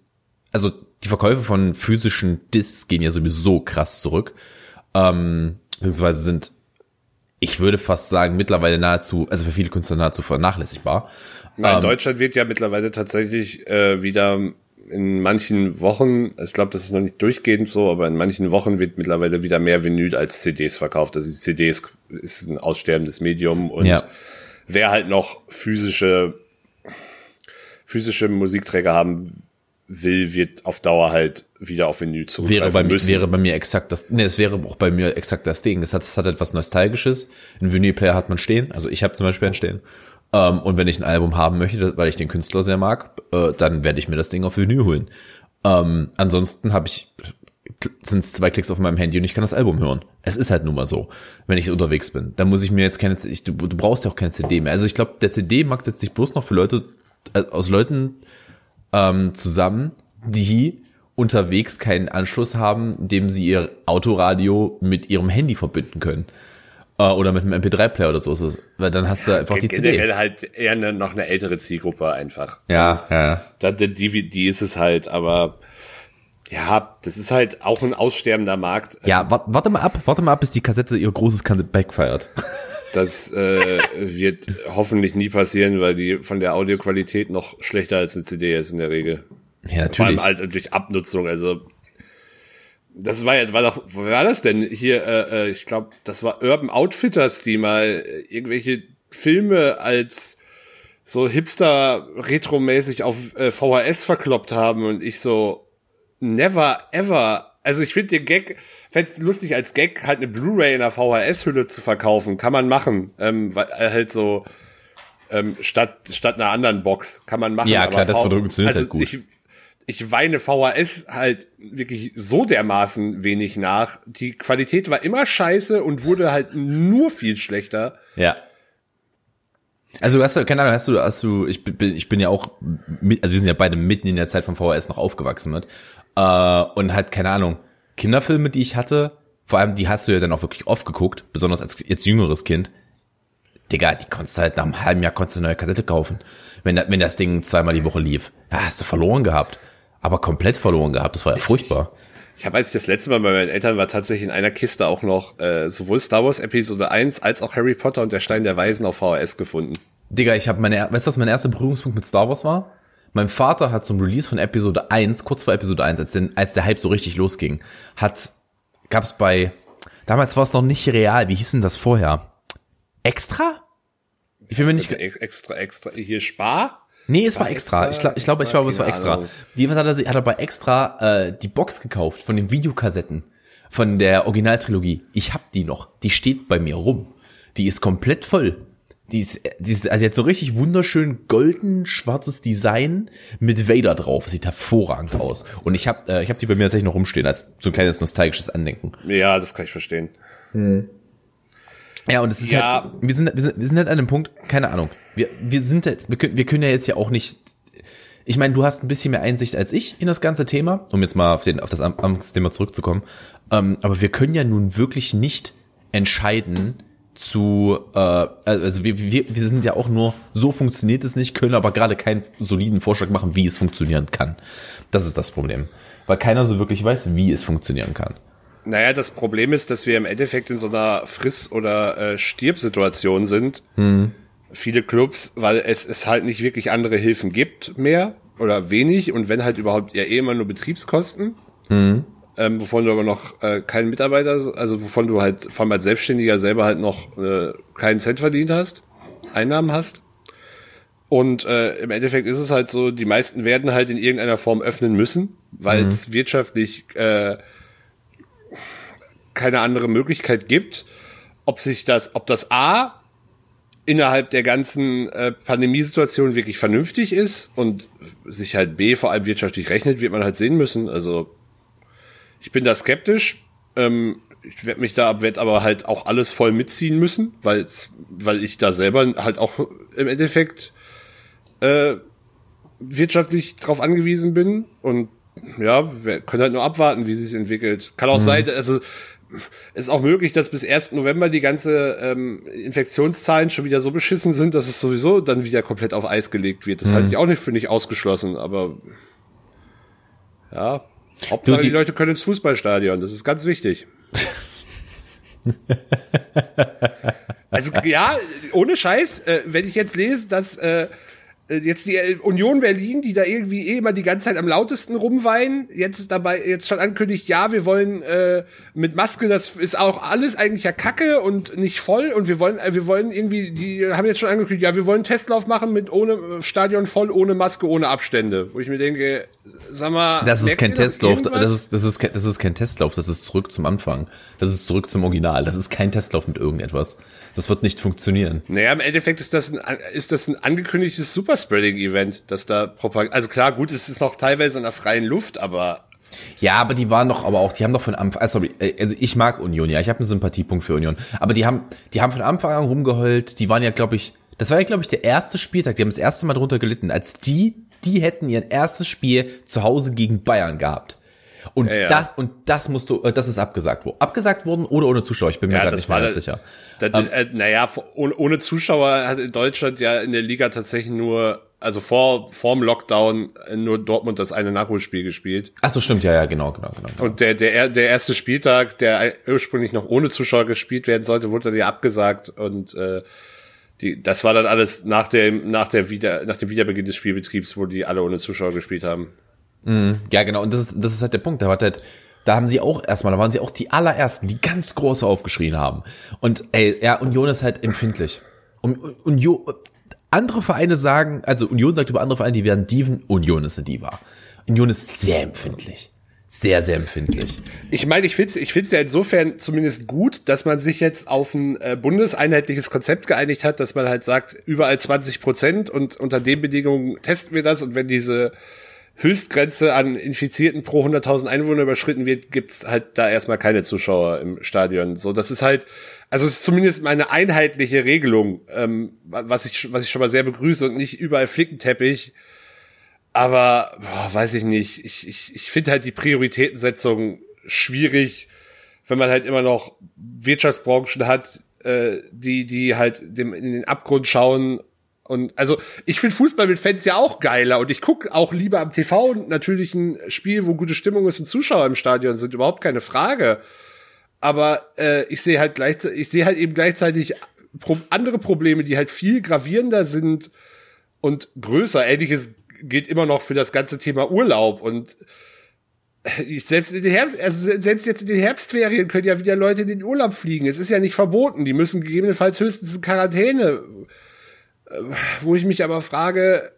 [0.52, 0.70] also
[1.02, 4.34] die Verkäufe von physischen Discs gehen ja sowieso krass zurück.
[4.92, 6.52] Ähm, beziehungsweise sind,
[7.40, 11.08] ich würde fast sagen, mittlerweile nahezu, also für viele Künstler nahezu vernachlässigbar.
[11.56, 14.52] Nein, ähm, Deutschland wird ja mittlerweile tatsächlich äh, wieder
[14.88, 18.78] in manchen Wochen, ich glaube, das ist noch nicht durchgehend so, aber in manchen Wochen
[18.78, 21.16] wird mittlerweile wieder mehr Vinyl als CDs verkauft.
[21.16, 24.04] Also die CDs ist ein aussterbendes Medium und ja.
[24.66, 26.34] wer halt noch physische
[27.86, 29.42] physische Musikträger haben
[29.86, 33.06] will, wird auf Dauer halt wieder auf Vinyl zurückgreifen wäre bei müssen.
[33.06, 35.82] Mir, wäre bei mir exakt das, nee, es wäre auch bei mir exakt das Ding.
[35.82, 37.28] Es hat, es hat etwas Nostalgisches.
[37.60, 38.72] Ein Vinylplayer hat man stehen.
[38.72, 39.80] Also ich habe zum Beispiel einen stehen.
[40.34, 43.52] Ähm, und wenn ich ein Album haben möchte, weil ich den Künstler sehr mag, äh,
[43.56, 45.08] dann werde ich mir das Ding auf Vinyl holen.
[45.64, 47.14] Ähm, ansonsten habe ich
[48.02, 50.04] sind es zwei Klicks auf meinem Handy und ich kann das Album hören.
[50.22, 51.08] Es ist halt nun mal so,
[51.46, 52.32] wenn ich unterwegs bin.
[52.36, 54.72] Dann muss ich mir jetzt keine, ich, du, du brauchst ja auch keine CD mehr.
[54.72, 56.84] Also ich glaube, der CD-Markt setzt sich bloß noch für Leute,
[57.32, 58.16] äh, aus Leuten
[58.92, 59.92] ähm, zusammen,
[60.26, 60.82] die
[61.14, 66.26] unterwegs keinen Anschluss haben, dem sie ihr Autoradio mit ihrem Handy verbinden können.
[66.98, 68.52] Äh, oder mit einem MP3-Player oder so.
[68.78, 69.92] Weil dann hast du einfach die CD.
[69.92, 72.60] Generell halt eher eine, noch eine ältere Zielgruppe einfach.
[72.68, 73.44] Ja, ja.
[73.58, 75.58] Da, die, die ist es halt, aber
[76.50, 78.98] ja, das ist halt auch ein aussterbender Markt.
[79.04, 82.28] Ja, warte, warte mal ab, warte mal ab, bis die Kassette ihr großes Comeback feiert.
[82.92, 88.24] Das äh, wird hoffentlich nie passieren, weil die von der Audioqualität noch schlechter als eine
[88.24, 89.24] CD ist in der Regel.
[89.68, 89.96] Ja, natürlich.
[89.96, 91.66] Vor allem halt durch Abnutzung, also
[92.94, 94.62] das war ja, war doch, wo war das denn?
[94.62, 100.38] Hier, äh, äh ich glaube, das war Urban Outfitters, die mal äh, irgendwelche Filme als
[101.04, 105.68] so hipster retromäßig auf äh, VHS verkloppt haben und ich so
[106.20, 107.50] never ever.
[107.62, 108.56] Also ich finde den Gag,
[108.90, 113.12] fände lustig als Gag halt eine Blu-ray in einer VHS-Hülle zu verkaufen, kann man machen,
[113.18, 114.44] ähm, weil äh, halt so
[115.30, 117.68] ähm, statt statt einer anderen Box kann man machen.
[117.68, 119.02] Ja klar, das funktioniert also halt gut.
[119.02, 119.18] Ich,
[119.86, 123.98] ich weine VHS halt wirklich so dermaßen wenig nach.
[124.06, 127.98] Die Qualität war immer scheiße und wurde halt nur viel schlechter.
[128.16, 128.36] Ja.
[130.00, 132.28] Also du hast ja, keine Ahnung, hast du, hast du, ich bin, ich bin ja
[132.28, 132.52] auch,
[133.00, 135.66] mit, also wir sind ja beide mitten in der Zeit von VHS noch aufgewachsen mit.
[136.16, 137.58] Äh, und halt, keine Ahnung,
[137.96, 141.24] Kinderfilme, die ich hatte, vor allem die hast du ja dann auch wirklich oft geguckt,
[141.32, 142.70] besonders als jetzt jüngeres Kind.
[143.70, 146.18] Digga, die konntest du halt nach einem halben Jahr konntest du eine neue Kassette kaufen.
[146.64, 148.32] Wenn, wenn das Ding zweimal die Woche lief.
[148.50, 149.58] Ja, hast du verloren gehabt
[150.04, 151.16] aber komplett verloren gehabt.
[151.16, 151.90] Das war ja furchtbar.
[152.36, 154.86] Ich habe, als ich das letzte Mal bei meinen Eltern war, tatsächlich in einer Kiste
[154.86, 158.44] auch noch äh, sowohl Star Wars Episode 1 als auch Harry Potter und der Stein
[158.44, 159.72] der Weisen auf VHS gefunden.
[160.10, 162.72] Digga, ich habe meine, weißt du, was mein erster Berührungspunkt mit Star Wars war?
[163.14, 166.52] Mein Vater hat zum Release von Episode 1, kurz vor Episode 1, als, den, als
[166.52, 167.64] der Hype so richtig losging,
[167.96, 168.32] hat,
[168.90, 169.52] gab's bei,
[170.04, 172.32] damals war es noch nicht real, wie hieß denn das vorher?
[173.04, 173.62] Extra?
[174.48, 176.83] Ich bin mir nicht, extra, extra, hier Spar?
[177.06, 177.90] Nee, es war extra.
[177.90, 179.22] Ich, glaub, ich glaube, ich glaube, es war extra.
[179.54, 183.24] Jedenfalls hat er, hat er bei extra äh, die Box gekauft von den Videokassetten
[183.70, 185.02] von der Originaltrilogie.
[185.12, 185.88] Ich hab die noch.
[186.02, 187.08] Die steht bei mir rum.
[187.56, 188.66] Die ist komplett voll.
[189.10, 194.28] Die ist, die ist also jetzt so richtig wunderschön golden schwarzes Design mit Vader drauf.
[194.28, 195.44] Sieht hervorragend aus.
[195.62, 197.72] Und ich habe äh, ich hab die bei mir tatsächlich noch rumstehen als so ein
[197.72, 198.92] kleines nostalgisches Andenken.
[199.06, 200.08] Ja, das kann ich verstehen.
[200.52, 200.88] Hm.
[202.08, 202.84] Ja, und es ist ja.
[202.84, 204.88] halt, wir sind, wir sind, wir sind halt an einem Punkt, keine Ahnung.
[205.14, 207.38] Wir, wir sind jetzt, wir können, wir können ja jetzt ja auch nicht,
[208.24, 211.02] ich meine, du hast ein bisschen mehr Einsicht als ich in das ganze Thema, um
[211.02, 213.02] jetzt mal auf, den, auf das Amtsthema zurückzukommen.
[213.50, 215.52] Ähm, aber wir können ja nun wirklich nicht
[215.92, 216.82] entscheiden
[217.14, 221.54] zu, äh, also wir, wir, wir sind ja auch nur, so funktioniert es nicht, können
[221.54, 224.36] aber gerade keinen soliden Vorschlag machen, wie es funktionieren kann.
[224.90, 225.68] Das ist das Problem.
[226.06, 228.14] Weil keiner so wirklich weiß, wie es funktionieren kann.
[228.64, 233.26] Naja, das Problem ist, dass wir im Endeffekt in so einer Friss- oder äh, Stirb-Situation
[233.26, 233.62] sind.
[233.76, 234.12] Hm.
[234.52, 239.28] Viele Clubs, weil es, es halt nicht wirklich andere Hilfen gibt mehr oder wenig und
[239.28, 241.34] wenn halt überhaupt ja eh immer nur Betriebskosten.
[241.68, 242.04] Hm.
[242.36, 245.84] Ähm, wovon du aber noch äh, keinen Mitarbeiter, also wovon du halt vor allem als
[245.84, 248.82] Selbstständiger selber halt noch äh, keinen Cent verdient hast,
[249.32, 250.02] Einnahmen hast.
[251.08, 254.62] Und äh, im Endeffekt ist es halt so, die meisten werden halt in irgendeiner Form
[254.62, 255.88] öffnen müssen, weil mhm.
[255.88, 257.36] es wirtschaftlich äh,
[259.32, 260.86] keine andere Möglichkeit gibt,
[261.44, 263.00] ob sich das, ob das A
[263.86, 267.88] innerhalb der ganzen äh, Pandemiesituation wirklich vernünftig ist und
[268.24, 270.88] sich halt B vor allem wirtschaftlich rechnet, wird man halt sehen müssen.
[270.88, 271.34] Also
[272.40, 273.44] ich bin da skeptisch.
[273.76, 277.66] Ähm, ich werde mich da, werde aber halt auch alles voll mitziehen müssen, weil
[278.10, 279.58] weil ich da selber halt auch
[279.96, 280.72] im Endeffekt
[281.60, 281.96] äh,
[282.78, 285.08] wirtschaftlich drauf angewiesen bin und
[285.58, 287.94] ja, wir können halt nur abwarten, wie sich entwickelt.
[287.96, 288.24] Kann auch mhm.
[288.24, 288.80] sein, also
[289.74, 290.92] ist auch möglich, dass bis 1.
[290.92, 295.62] November die ganze ähm, Infektionszahlen schon wieder so beschissen sind, dass es sowieso dann wieder
[295.62, 296.80] komplett auf Eis gelegt wird.
[296.80, 296.94] Das mhm.
[296.94, 298.76] halte ich auch nicht für nicht ausgeschlossen, aber
[300.52, 300.84] ja,
[301.30, 303.86] Hauptsache die, die Leute können ins Fußballstadion, das ist ganz wichtig.
[307.50, 308.16] also ja,
[308.52, 310.88] ohne Scheiß, äh, wenn ich jetzt lese, dass äh,
[311.48, 314.96] jetzt die äh, Union Berlin, die da irgendwie eh immer die ganze Zeit am lautesten
[314.96, 320.02] rumweinen, jetzt dabei jetzt schon ankündigt, ja, wir wollen äh, mit Maske, das ist auch
[320.02, 323.86] alles eigentlich ja Kacke und nicht voll und wir wollen äh, wir wollen irgendwie die
[323.92, 327.68] haben jetzt schon angekündigt, ja, wir wollen Testlauf machen mit ohne Stadion voll, ohne Maske,
[327.68, 329.24] ohne Abstände, wo ich mir denke,
[329.70, 333.08] sag mal, das ist kein Testlauf, das ist das ist das ist kein Testlauf, das
[333.08, 334.06] ist zurück zum Anfang.
[334.38, 336.96] Das ist zurück zum Original, das ist kein Testlauf mit irgendetwas.
[337.34, 338.42] Das wird nicht funktionieren.
[338.48, 343.28] Naja, im Endeffekt ist das ein, ist das ein angekündigtes Superspreading-Event, dass da Propaganda, also
[343.28, 345.84] klar, gut, es ist noch teilweise in der freien Luft, aber
[346.38, 348.40] ja, aber die waren doch, aber auch, die haben doch von Anfang, also,
[348.78, 352.02] also ich mag Union, ja, ich habe einen Sympathiepunkt für Union, aber die haben, die
[352.02, 354.88] haben von Anfang an rumgeheult, die waren ja, glaube ich, das war ja, glaube ich,
[354.88, 358.50] der erste Spieltag, die haben das erste Mal drunter gelitten, als die, die hätten ihr
[358.50, 360.98] erstes Spiel zu Hause gegen Bayern gehabt.
[361.52, 361.88] Und ja, ja.
[361.88, 363.96] das und das musst du, äh, das ist abgesagt worden.
[363.98, 365.30] Abgesagt worden oder ohne Zuschauer?
[365.30, 366.40] Ich bin mir ja, gerade nicht ganz sicher.
[366.78, 370.92] Das, ähm, äh, naja, ohne, ohne Zuschauer hat in Deutschland ja in der Liga tatsächlich
[370.92, 375.52] nur, also vor vorm Lockdown äh, nur Dortmund das eine Nachholspiel gespielt.
[375.60, 376.88] Ach so, stimmt, ja, ja, genau, genau, genau.
[376.88, 377.04] genau.
[377.04, 381.50] Und der der der erste Spieltag, der ursprünglich noch ohne Zuschauer gespielt werden sollte, wurde
[381.50, 383.02] dann ja abgesagt und äh,
[383.80, 387.56] die, das war dann alles nach dem, nach der Wieder, nach dem Wiederbeginn des Spielbetriebs,
[387.56, 389.12] wo die alle ohne Zuschauer gespielt haben.
[389.64, 390.00] Mhm.
[390.12, 390.42] Ja, genau.
[390.42, 391.42] Und das ist, das ist halt der Punkt.
[391.42, 391.82] Da, war halt,
[392.24, 395.58] da haben sie auch erstmal, da waren sie auch die allerersten, die ganz große aufgeschrien
[395.58, 395.82] haben.
[396.20, 398.20] Und ey, ja, Union ist halt empfindlich.
[398.60, 399.40] Und Union,
[400.10, 403.64] andere Vereine sagen, also Union sagt über andere Vereine, die werden Diven, Union ist eine
[403.64, 403.98] Diva.
[404.48, 405.90] Union ist sehr empfindlich.
[406.36, 407.40] Sehr, sehr empfindlich.
[407.70, 411.06] Ich meine, ich finde es ich find's ja insofern zumindest gut, dass man sich jetzt
[411.06, 415.96] auf ein äh, bundeseinheitliches Konzept geeinigt hat, dass man halt sagt, überall 20 Prozent und
[415.96, 418.32] unter den Bedingungen testen wir das und wenn diese
[418.96, 424.42] Höchstgrenze an Infizierten pro 100.000 Einwohner überschritten wird, gibt's halt da erstmal keine Zuschauer im
[424.42, 424.94] Stadion.
[424.94, 425.66] So, das ist halt,
[426.10, 430.08] also es ist zumindest mal eine einheitliche Regelung, ähm, was ich was ich schon mal
[430.08, 432.14] sehr begrüße und nicht überall Flickenteppich.
[433.12, 434.84] Aber boah, weiß ich nicht.
[434.84, 438.28] Ich ich ich finde halt die Prioritätensetzung schwierig,
[438.86, 444.06] wenn man halt immer noch Wirtschaftsbranchen hat, äh, die die halt dem in den Abgrund
[444.06, 444.60] schauen
[445.06, 448.60] Und also ich finde Fußball mit Fans ja auch geiler und ich gucke auch lieber
[448.60, 452.62] am TV natürlich ein Spiel, wo gute Stimmung ist und Zuschauer im Stadion sind, überhaupt
[452.62, 453.40] keine Frage.
[454.20, 457.14] Aber äh, ich sehe halt gleichzeitig, ich sehe halt eben gleichzeitig
[457.90, 460.30] andere Probleme, die halt viel gravierender sind
[461.02, 461.86] und größer.
[461.86, 464.96] Ähnliches gilt immer noch für das ganze Thema Urlaub und
[466.26, 469.62] ich, selbst in den Herbst, also selbst jetzt in den Herbstferien können ja wieder Leute
[469.62, 470.46] in den Urlaub fliegen.
[470.46, 471.44] Es ist ja nicht verboten.
[471.44, 473.62] Die müssen gegebenenfalls höchstens in Quarantäne.
[475.20, 476.52] Wo ich mich aber frage,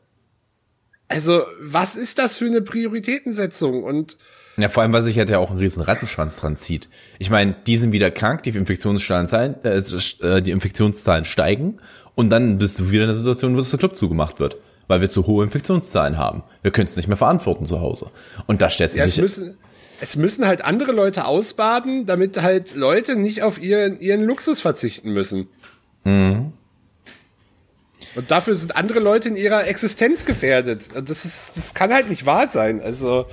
[1.08, 3.82] also was ist das für eine Prioritätensetzung?
[3.82, 4.16] Und
[4.56, 6.88] ja, vor allem, weil sich halt ja auch ein riesen Rattenschwanz dran zieht.
[7.18, 11.78] Ich meine, die sind wieder krank, die Infektionszahlen, äh, äh, die Infektionszahlen steigen
[12.14, 14.56] und dann bist du wieder in der Situation, wo das der Club zugemacht wird
[14.88, 16.42] weil wir zu hohe Infektionszahlen haben.
[16.62, 18.10] Wir können es nicht mehr verantworten zu Hause.
[18.46, 19.56] Und da stellt sich ja, es müssen,
[20.00, 25.12] es müssen halt andere Leute ausbaden, damit halt Leute nicht auf ihren, ihren Luxus verzichten
[25.12, 25.48] müssen.
[26.04, 26.52] Mhm.
[28.16, 30.88] Und dafür sind andere Leute in ihrer Existenz gefährdet.
[30.94, 32.80] Das ist, das kann halt nicht wahr sein.
[32.80, 33.26] Also,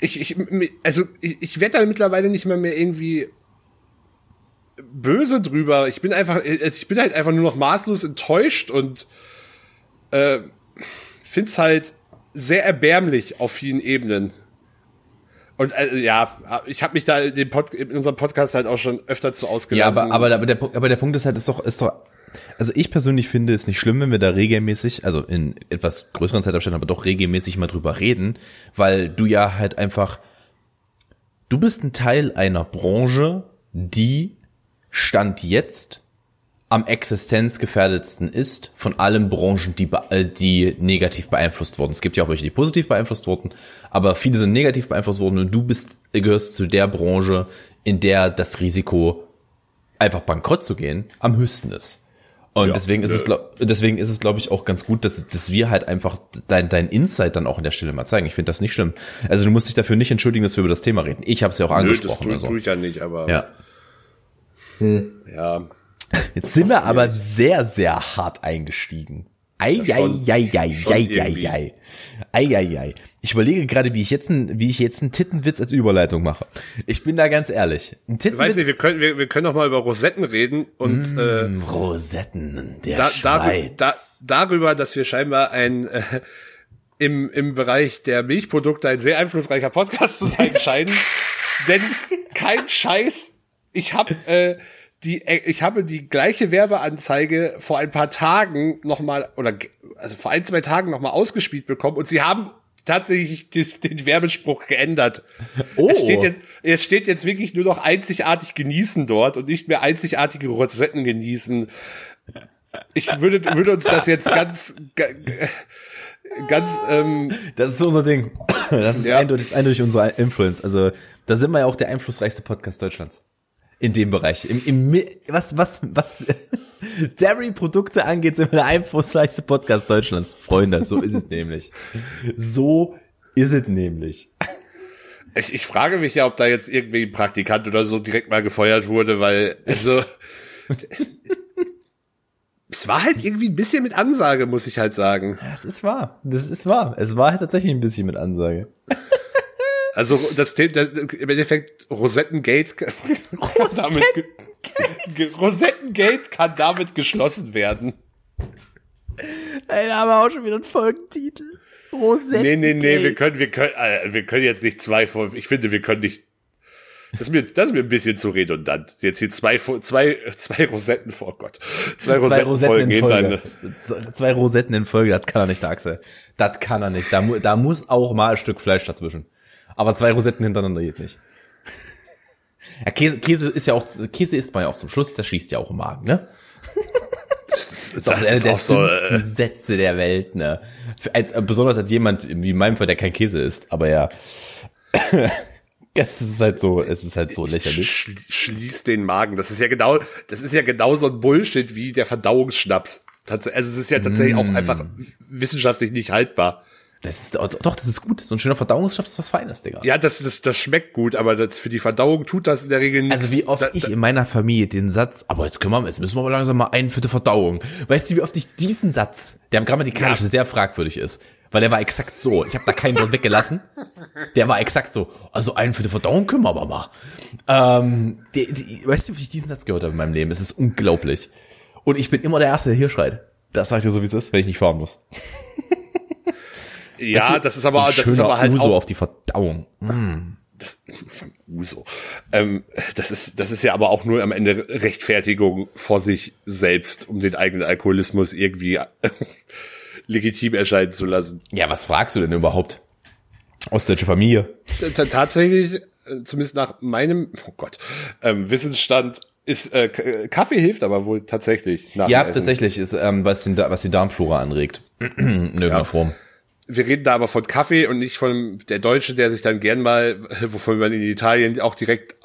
[0.00, 0.36] ich, ich,
[0.82, 3.28] also, ich, ich werde da mittlerweile nicht mehr mehr irgendwie
[4.82, 5.88] böse drüber.
[5.88, 9.06] Ich bin einfach, also ich bin halt einfach nur noch maßlos enttäuscht und
[10.10, 10.40] äh,
[11.22, 11.94] finde es halt
[12.32, 14.32] sehr erbärmlich auf vielen Ebenen.
[15.56, 19.02] Und äh, ja, ich habe mich da in, Pod in unserem Podcast halt auch schon
[19.08, 19.96] öfter zu ausgelassen.
[19.96, 21.94] Ja, aber, aber, aber, der, aber der Punkt ist halt, ist doch, ist doch,
[22.58, 26.42] also ich persönlich finde es nicht schlimm, wenn wir da regelmäßig, also in etwas größeren
[26.42, 28.38] Zeitabständen, aber doch regelmäßig mal drüber reden,
[28.74, 30.18] weil du ja halt einfach,
[31.48, 34.36] du bist ein Teil einer Branche, die
[34.90, 36.02] Stand jetzt
[36.70, 41.92] am existenzgefährdetsten ist von allen Branchen, die, äh, die negativ beeinflusst wurden.
[41.92, 43.50] Es gibt ja auch welche, die positiv beeinflusst wurden,
[43.90, 47.46] aber viele sind negativ beeinflusst worden und du bist, gehörst zu der Branche,
[47.84, 49.24] in der das Risiko,
[49.98, 52.02] einfach bankrott zu gehen, am höchsten ist.
[52.62, 55.04] Und ja, deswegen ist äh, es, glaub, deswegen ist es, glaube ich, auch ganz gut,
[55.04, 58.26] dass, dass wir halt einfach dein, dein Insight dann auch in der Stelle mal zeigen.
[58.26, 58.94] Ich finde das nicht schlimm.
[59.28, 61.22] Also du musst dich dafür nicht entschuldigen, dass wir über das Thema reden.
[61.24, 62.08] Ich habe es ja auch nö, angesprochen.
[62.08, 62.46] Das tue, also.
[62.48, 63.28] tue ich ja nicht, aber.
[63.28, 63.46] Ja.
[64.78, 65.12] Hm.
[65.34, 65.68] Ja,
[66.34, 69.26] Jetzt sind wir aber sehr, sehr hart eingestiegen.
[69.58, 71.74] Eieieiei.
[72.32, 72.94] Eieiei.
[73.20, 76.46] Ich überlege gerade, wie ich jetzt ein, wie ich jetzt einen Tittenwitz als Überleitung mache.
[76.86, 77.96] Ich bin da ganz ehrlich.
[78.08, 78.48] Ein Tittenwitz.
[78.48, 81.70] Weiß nicht, wir können, wir, wir können noch mal über Rosetten reden und mm, äh,
[81.70, 83.72] Rosetten der da, Schweiz.
[83.76, 86.02] Da, darüber, dass wir scheinbar ein äh,
[86.98, 90.94] im im Bereich der Milchprodukte ein sehr einflussreicher Podcast zu sein scheinen.
[91.68, 91.82] Denn
[92.34, 93.38] kein Scheiß.
[93.72, 94.56] Ich habe äh,
[95.04, 99.54] die, äh, ich habe die gleiche Werbeanzeige vor ein paar Tagen nochmal, oder
[99.96, 102.50] also vor ein, zwei Tagen nochmal ausgespielt bekommen und sie haben
[102.84, 105.22] tatsächlich des, den Werbespruch geändert.
[105.76, 105.88] Oh.
[105.90, 109.82] Es steht, jetzt, es steht jetzt wirklich nur noch einzigartig genießen dort und nicht mehr
[109.82, 111.68] einzigartige Rosetten genießen.
[112.94, 114.74] Ich würde, würde uns das jetzt ganz,
[116.48, 118.30] ganz, ähm, Das ist unser Ding.
[118.70, 119.18] Das ist ja.
[119.18, 120.62] eindeutig, eindeutig unsere Influence.
[120.62, 120.90] Also,
[121.26, 123.22] da sind wir ja auch der einflussreichste Podcast Deutschlands
[123.78, 124.44] in dem Bereich.
[124.44, 126.24] Im, im, was, was, was
[127.16, 130.34] Dairy-Produkte angeht, sind wir der einflussreichste Podcast Deutschlands.
[130.34, 131.72] Freunde, so ist es nämlich.
[132.36, 132.96] So
[133.34, 134.30] ist es nämlich.
[135.34, 138.42] Ich, ich frage mich ja, ob da jetzt irgendwie ein Praktikant oder so direkt mal
[138.42, 140.02] gefeuert wurde, weil, also,
[142.70, 145.38] es war halt irgendwie ein bisschen mit Ansage, muss ich halt sagen.
[145.40, 146.20] Ja, es ist wahr.
[146.24, 146.96] Das ist wahr.
[146.98, 148.68] Es war halt tatsächlich ein bisschen mit Ansage.
[149.98, 152.72] Also das, das im Endeffekt Rosettengate,
[153.74, 154.04] damit,
[155.40, 157.94] Rosettengate kann damit geschlossen werden.
[159.66, 161.42] Ey, da haben wir auch schon wieder einen Folgentitel.
[161.92, 162.42] Rosettengate.
[162.44, 165.48] Nee, nee, nee, wir können, wir können, äh, wir können jetzt nicht zwei von, ich
[165.48, 166.22] finde, wir können nicht,
[167.10, 168.94] das ist mir, das ist mir ein bisschen zu redundant.
[169.00, 171.58] Jetzt hier zwei, zwei, zwei Rosetten vor oh Gott.
[171.96, 173.42] Zwei, zwei Rosetten in Folge.
[174.14, 176.00] Zwei Rosetten in Folge, das kann er nicht, Axel.
[176.36, 177.12] Das kann er nicht.
[177.12, 179.26] Da, da muss auch mal ein Stück Fleisch dazwischen.
[179.78, 181.18] Aber zwei Rosetten hintereinander geht nicht.
[182.84, 185.52] Ja, Käse, Käse ist ja auch, Käse isst man ja auch zum Schluss, das schließt
[185.52, 186.28] ja auch im Magen, ne?
[187.48, 190.60] Das ist, das ist auch einer der so, äh, Sätze der Welt, ne?
[191.12, 194.08] Als, besonders als jemand, wie in meinem Fall, der kein Käse isst, aber ja.
[195.94, 197.88] es ist halt so, es ist halt so lächerlich.
[197.88, 199.36] Sch schließt den Magen.
[199.36, 203.04] Das ist ja genau, das ist ja genau so ein Bullshit wie der Verdauungsschnaps.
[203.28, 204.38] Also es ist ja tatsächlich mm.
[204.38, 204.84] auch einfach
[205.28, 206.64] wissenschaftlich nicht haltbar.
[207.00, 208.20] Das ist, doch, das ist gut.
[208.20, 209.80] So ein schöner Verdauungsschnaps ist was Feines, Digga.
[209.84, 212.80] Ja, das, das, das schmeckt gut, aber das, für die Verdauung tut das in der
[212.80, 213.22] Regel nichts.
[213.22, 216.00] Also wie oft da, ich in meiner Familie den Satz, aber jetzt können wir, jetzt
[216.00, 217.62] müssen wir aber langsam mal einen für die Verdauung.
[217.86, 220.26] Weißt du, wie oft ich diesen Satz, der grammatikalisch ja.
[220.26, 222.44] sehr fragwürdig ist, weil der war exakt so.
[222.44, 223.60] Ich habe da keinen Wort weggelassen.
[224.34, 225.10] Der war exakt so.
[225.32, 226.90] Also einen für die Verdauung können wir aber mal.
[227.46, 230.30] Ähm, die, die, weißt du, wie ich diesen Satz gehört habe in meinem Leben?
[230.30, 231.30] Es ist unglaublich.
[231.84, 233.20] Und ich bin immer der Erste, der hier schreit.
[233.52, 234.98] Das sagt ihr so, wie es ist, wenn ich nicht fahren muss.
[236.98, 239.66] Ja, das ist aber, so das ist aber halt Uso auch, auf die Verdauung.
[240.58, 240.82] das,
[241.46, 241.84] Uso.
[242.32, 247.08] Ähm, das ist, das ist ja aber auch nur am Ende Rechtfertigung vor sich selbst,
[247.08, 248.80] um den eigenen Alkoholismus irgendwie
[250.06, 251.42] legitim erscheinen zu lassen.
[251.52, 252.80] Ja, was fragst du denn überhaupt?
[253.70, 254.54] Ostdeutsche Familie.
[254.78, 257.78] T tatsächlich, äh, zumindest nach meinem, oh Gott,
[258.22, 263.24] ähm, Wissensstand ist äh, äh, Kaffee hilft aber wohl tatsächlich nach Ja, tatsächlich ist, ähm,
[263.24, 264.82] was, den, was die Darmflora anregt.
[265.16, 266.14] In irgendeiner Form.
[266.68, 269.80] Wir reden da aber von Kaffee und nicht von der Deutsche, der sich dann gern
[269.80, 272.16] mal, wovon man in Italien auch direkt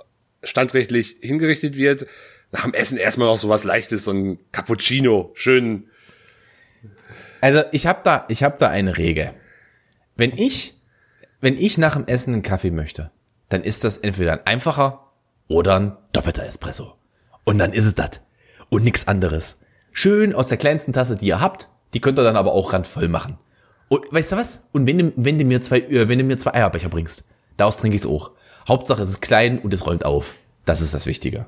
[0.43, 2.05] standrechtlich hingerichtet wird,
[2.51, 5.89] nach dem Essen erstmal noch sowas Leichtes, so ein Cappuccino, schön.
[7.41, 9.33] Also ich habe da, ich habe da eine Regel.
[10.15, 10.75] Wenn ich,
[11.41, 13.11] wenn ich nach dem Essen einen Kaffee möchte,
[13.49, 15.11] dann ist das entweder ein einfacher
[15.47, 16.95] oder ein doppelter Espresso.
[17.43, 18.21] Und dann ist es das.
[18.69, 19.57] Und nix anderes.
[19.91, 23.07] Schön aus der kleinsten Tasse, die ihr habt, die könnt ihr dann aber auch randvoll
[23.07, 23.37] machen.
[23.93, 24.61] Und weißt du was?
[24.71, 27.25] Und wenn du, wenn du mir zwei, äh, wenn du mir zwei Eierbecher bringst,
[27.57, 28.31] daraus trinke ich's auch.
[28.67, 30.33] Hauptsache es ist klein und es räumt auf.
[30.65, 31.45] Das ist das Wichtige.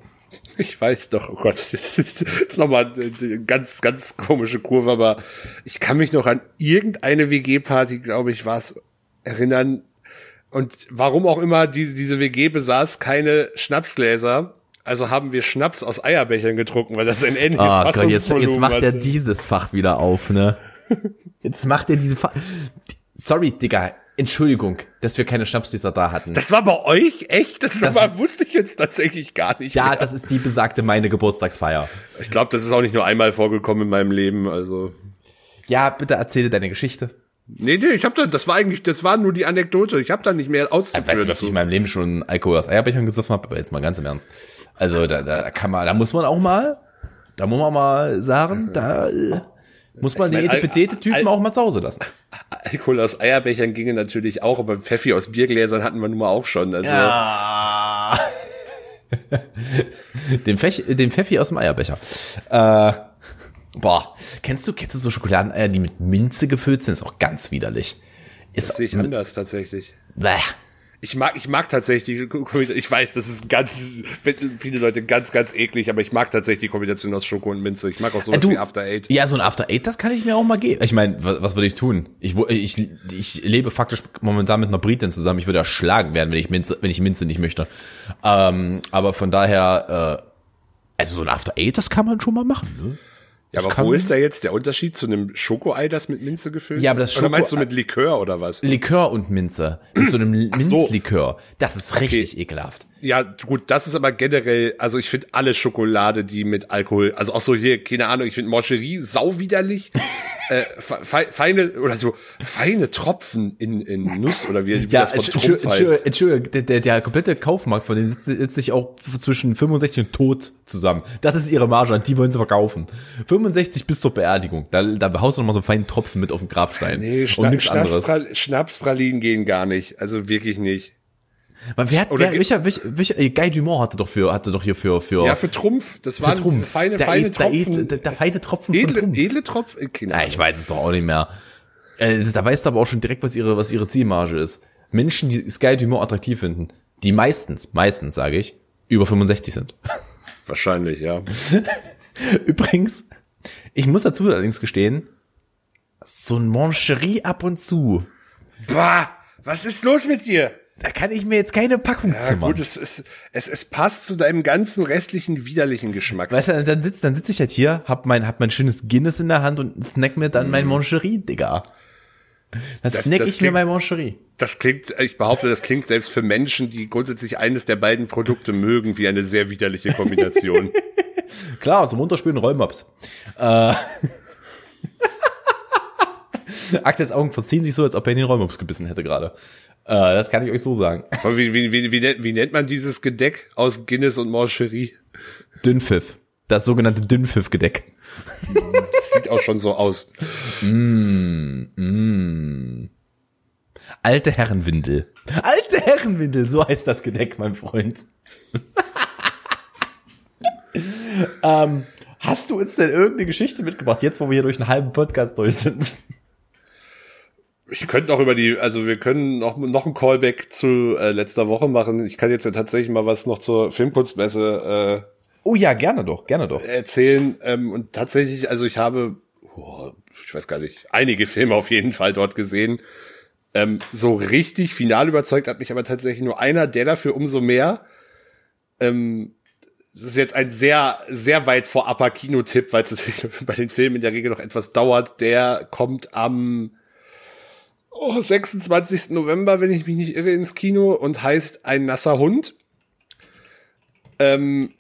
[0.57, 5.23] Ich weiß doch, oh Gott, das ist nochmal eine ganz, ganz komische Kurve, aber
[5.63, 8.79] ich kann mich noch an irgendeine WG-Party, glaube ich, war es,
[9.23, 9.81] erinnern.
[10.51, 14.53] Und warum auch immer, die, diese WG besaß keine Schnapsgläser.
[14.83, 18.59] Also haben wir Schnaps aus Eierbechern getrunken, weil das ein ähnliches Ah Gott, jetzt, jetzt
[18.59, 20.57] macht er dieses Fach wieder auf, ne?
[21.41, 22.31] Jetzt macht er diese Fach.
[23.15, 23.93] Sorry, Digga.
[24.17, 26.33] Entschuldigung, dass wir keine Schnapsgläser da hatten.
[26.33, 27.25] Das war bei euch?
[27.27, 27.61] Echt?
[27.63, 29.75] Das, Das- war, wusste ich jetzt tatsächlich gar nicht.
[29.75, 29.97] ja, mehr.
[29.97, 31.89] das ist die besagte meine Geburtstagsfeier.
[32.21, 34.47] ich glaube, das ist auch nicht nur einmal vorgekommen in meinem Leben.
[34.47, 34.93] Also
[35.67, 37.09] Ja, bitte erzähle deine Geschichte.
[37.47, 39.99] nee, nee, ich habe da, das war eigentlich, das war nur die Anekdote.
[39.99, 41.07] Ich habe da nicht mehr auszuführen.
[41.09, 43.47] Weißt du, dass ich in meinem Leben schon Alkohol aus Eierbechern gesoffen habe?
[43.49, 44.29] Aber jetzt mal ganz im Ernst.
[44.75, 46.77] Also da, da kann man, da muss man auch mal,
[47.35, 49.41] da muss man mal sagen, da äh,
[50.01, 52.01] muss man Ich den Etepetete-Typen auch mal zu Hause lassen.
[52.49, 56.45] Alkohol aus Eierbechern ginge natürlich auch, aber Pfeffi aus Biergläsern hatten wir nun mal auch
[56.45, 56.73] schon.
[56.73, 58.19] Also Ja.
[60.45, 61.97] den, Fech, den Pfeffi aus dem Eierbecher.
[62.49, 62.93] Äh,
[63.77, 66.93] boah, kennst du, kennst du so Schokoladeneier, die mit Minze gefüllt sind?
[66.93, 68.01] Ist auch ganz widerlich.
[68.53, 69.93] Ist, das sehe ich anders tatsächlich.
[70.15, 70.39] Bäh.
[71.01, 74.01] Ich mag, ich mag tatsächlich, ich weiß, das ist ganz,
[74.57, 77.89] viele Leute ganz, ganz eklig, aber ich mag tatsächlich die Kombination aus Schoko und Minze.
[77.89, 79.11] Ich mag auch sowas Du- wie After Eight.
[79.11, 80.83] Ja, so ein After Eight, das kann ich mir auch mal geben.
[80.83, 82.09] Ich meine, was, was würde ich tun?
[82.19, 85.39] Ich, ich, ich lebe faktisch momentan mit einer Britin zusammen.
[85.39, 87.67] Ich würde erschlagen werden, wenn ich Minze, wenn ich Minze nicht möchte.
[88.23, 90.25] Ähm, aber von daher, äh,
[90.97, 92.69] also so ein After Eight, das kann man schon mal machen.
[92.81, 92.97] Ne?
[93.55, 96.81] Ja, aber wo ist da jetzt der Unterschied zu einem Schokoei, das mit Minze gefüllt
[96.81, 98.61] Ja, aber das Oder meinst du Schoko- mit Likör oder was?
[98.61, 99.79] Likör und Minze.
[99.95, 100.31] Mit so einem.
[100.55, 101.37] Minzlikör.
[101.57, 102.87] Das ist richtig ekelhaft.
[103.01, 107.33] Ja, gut, das ist aber generell, also ich finde alle Schokolade, die mit Alkohol, also
[107.33, 109.91] auch so hier, keine Ahnung, ich finde Moncherie sauwiderlich.
[110.49, 115.11] äh, fe feine, oder so, feine Tropfen in, in Nuss, oder wie, wie Ja, das
[115.11, 116.05] von Entschuldigung, Trumpf heißt.
[116.05, 120.13] Entschuldigung, der, der, der komplette Kaufmarkt von denen sitzt, sitzt sich auch zwischen 65 und
[120.13, 121.03] tot zusammen.
[121.21, 122.87] Das ist ihre Marge, an die wollen sie verkaufen.
[123.27, 124.67] 65 bis zur Beerdigung.
[124.71, 126.99] Da, da haust du noch mal so einen feinen Tropfen mit auf den Grabstein.
[126.99, 128.05] Nee, und Schna nichts anderes.
[128.05, 130.94] Schnapspral Schnapspralinen gehen gar nicht, also wirklich nicht.
[131.75, 134.63] Aber wer hat, Oder wer, welcher, welcher, welcher, Guy Dumont hatte doch für, hatte doch
[134.63, 136.53] hier für, für, Ja, für Trumpf, das waren Trumpf.
[136.55, 137.59] diese feine, der, feine der, Tropfen.
[137.73, 139.17] edle, der, der feine Tropfen von edle, Trumpf.
[139.17, 139.81] edle Tropfen?
[139.81, 140.27] Äh, Keine Ja, Ahnung.
[140.29, 141.29] ich weiß es doch auch nicht mehr.
[141.97, 144.61] Äh, da weißt du aber auch schon direkt, was ihre, was ihre Zielmarge ist.
[144.91, 146.67] Menschen, die Sky Dumont attraktiv finden,
[147.03, 148.55] die meistens, meistens, sage ich,
[148.87, 149.75] über 65 sind.
[150.45, 151.21] Wahrscheinlich, ja.
[152.45, 153.05] Übrigens,
[153.73, 155.07] ich muss dazu allerdings gestehen,
[156.03, 158.05] so ein Moncherie ab und zu,
[158.67, 159.09] Bah,
[159.43, 160.51] was ist los mit dir?
[160.79, 162.51] Da kann ich mir jetzt keine Packung Ja, zimmern.
[162.51, 166.31] gut, es, es, es, es passt zu deinem ganzen restlichen widerlichen Geschmack.
[166.31, 169.19] Weißt du, dann sitz, dann sitz ich halt hier, hab mein, hab mein schönes Guinness
[169.19, 171.63] in der Hand und snack mir dann mein Moncherie, Digga.
[172.51, 172.61] Dann Mhm.
[172.83, 174.17] Das- snack das ich mir klingt- mein Moncherie.
[174.37, 178.51] Das klingt, ich behaupte, das klingt selbst für Menschen, die grundsätzlich eines der beiden Produkte
[178.53, 180.71] mögen, wie eine sehr widerliche Kombination.
[181.61, 182.85] Klar, zum Unterspülen Rollmops.
[183.39, 183.73] Äh.
[186.83, 189.33] Aktes Augen verziehen sich so, als ob er in den Rollmops gebissen hätte gerade.
[189.85, 191.03] Äh, das kann ich euch so sagen.
[191.23, 194.93] wie, wie, wie, wie, nennt- wie nennt man dieses Gedeck aus Guinness und Mancherie?
[195.65, 196.17] Dünnpfiff.
[196.47, 197.93] Das sogenannte Dünnpfiff-Gedeck.
[198.93, 200.13] Das sieht auch schon so aus.
[204.03, 205.11] Alte Herrenwindel.
[205.41, 207.95] Alte Herrenwindel, so heißt das Gedeck, mein Freund.
[211.43, 211.85] ähm,
[212.19, 215.39] hast du uns denn irgendeine Geschichte mitgebracht, jetzt wo wir hier durch einen halben Podcast
[215.39, 215.97] durch sind?
[217.69, 221.47] Ich könnte noch über die, also wir können noch, noch ein Callback zu äh, letzter
[221.47, 222.05] Woche machen.
[222.05, 225.05] Ich kann jetzt ja tatsächlich mal was noch zur Filmkunstmesse
[225.47, 226.63] Oh ja, gerne doch, gerne doch.
[226.63, 227.37] erzählen.
[227.43, 229.17] Ähm, und tatsächlich, also ich habe,
[229.55, 229.91] oh,
[230.25, 232.81] ich weiß gar nicht, einige Filme auf jeden Fall dort gesehen.
[233.53, 237.85] Ähm, so richtig final überzeugt hat mich aber tatsächlich nur einer, der dafür umso mehr.
[238.79, 239.35] Ähm,
[239.93, 243.69] das ist jetzt ein sehr, sehr weit vor Upper Kinotipp, weil es natürlich bei den
[243.69, 245.21] Filmen in der Regel noch etwas dauert.
[245.21, 246.71] Der kommt am
[247.95, 249.11] oh, 26.
[249.11, 252.55] November, wenn ich mich nicht irre, ins Kino und heißt Ein nasser Hund.
[254.19, 254.73] Ähm,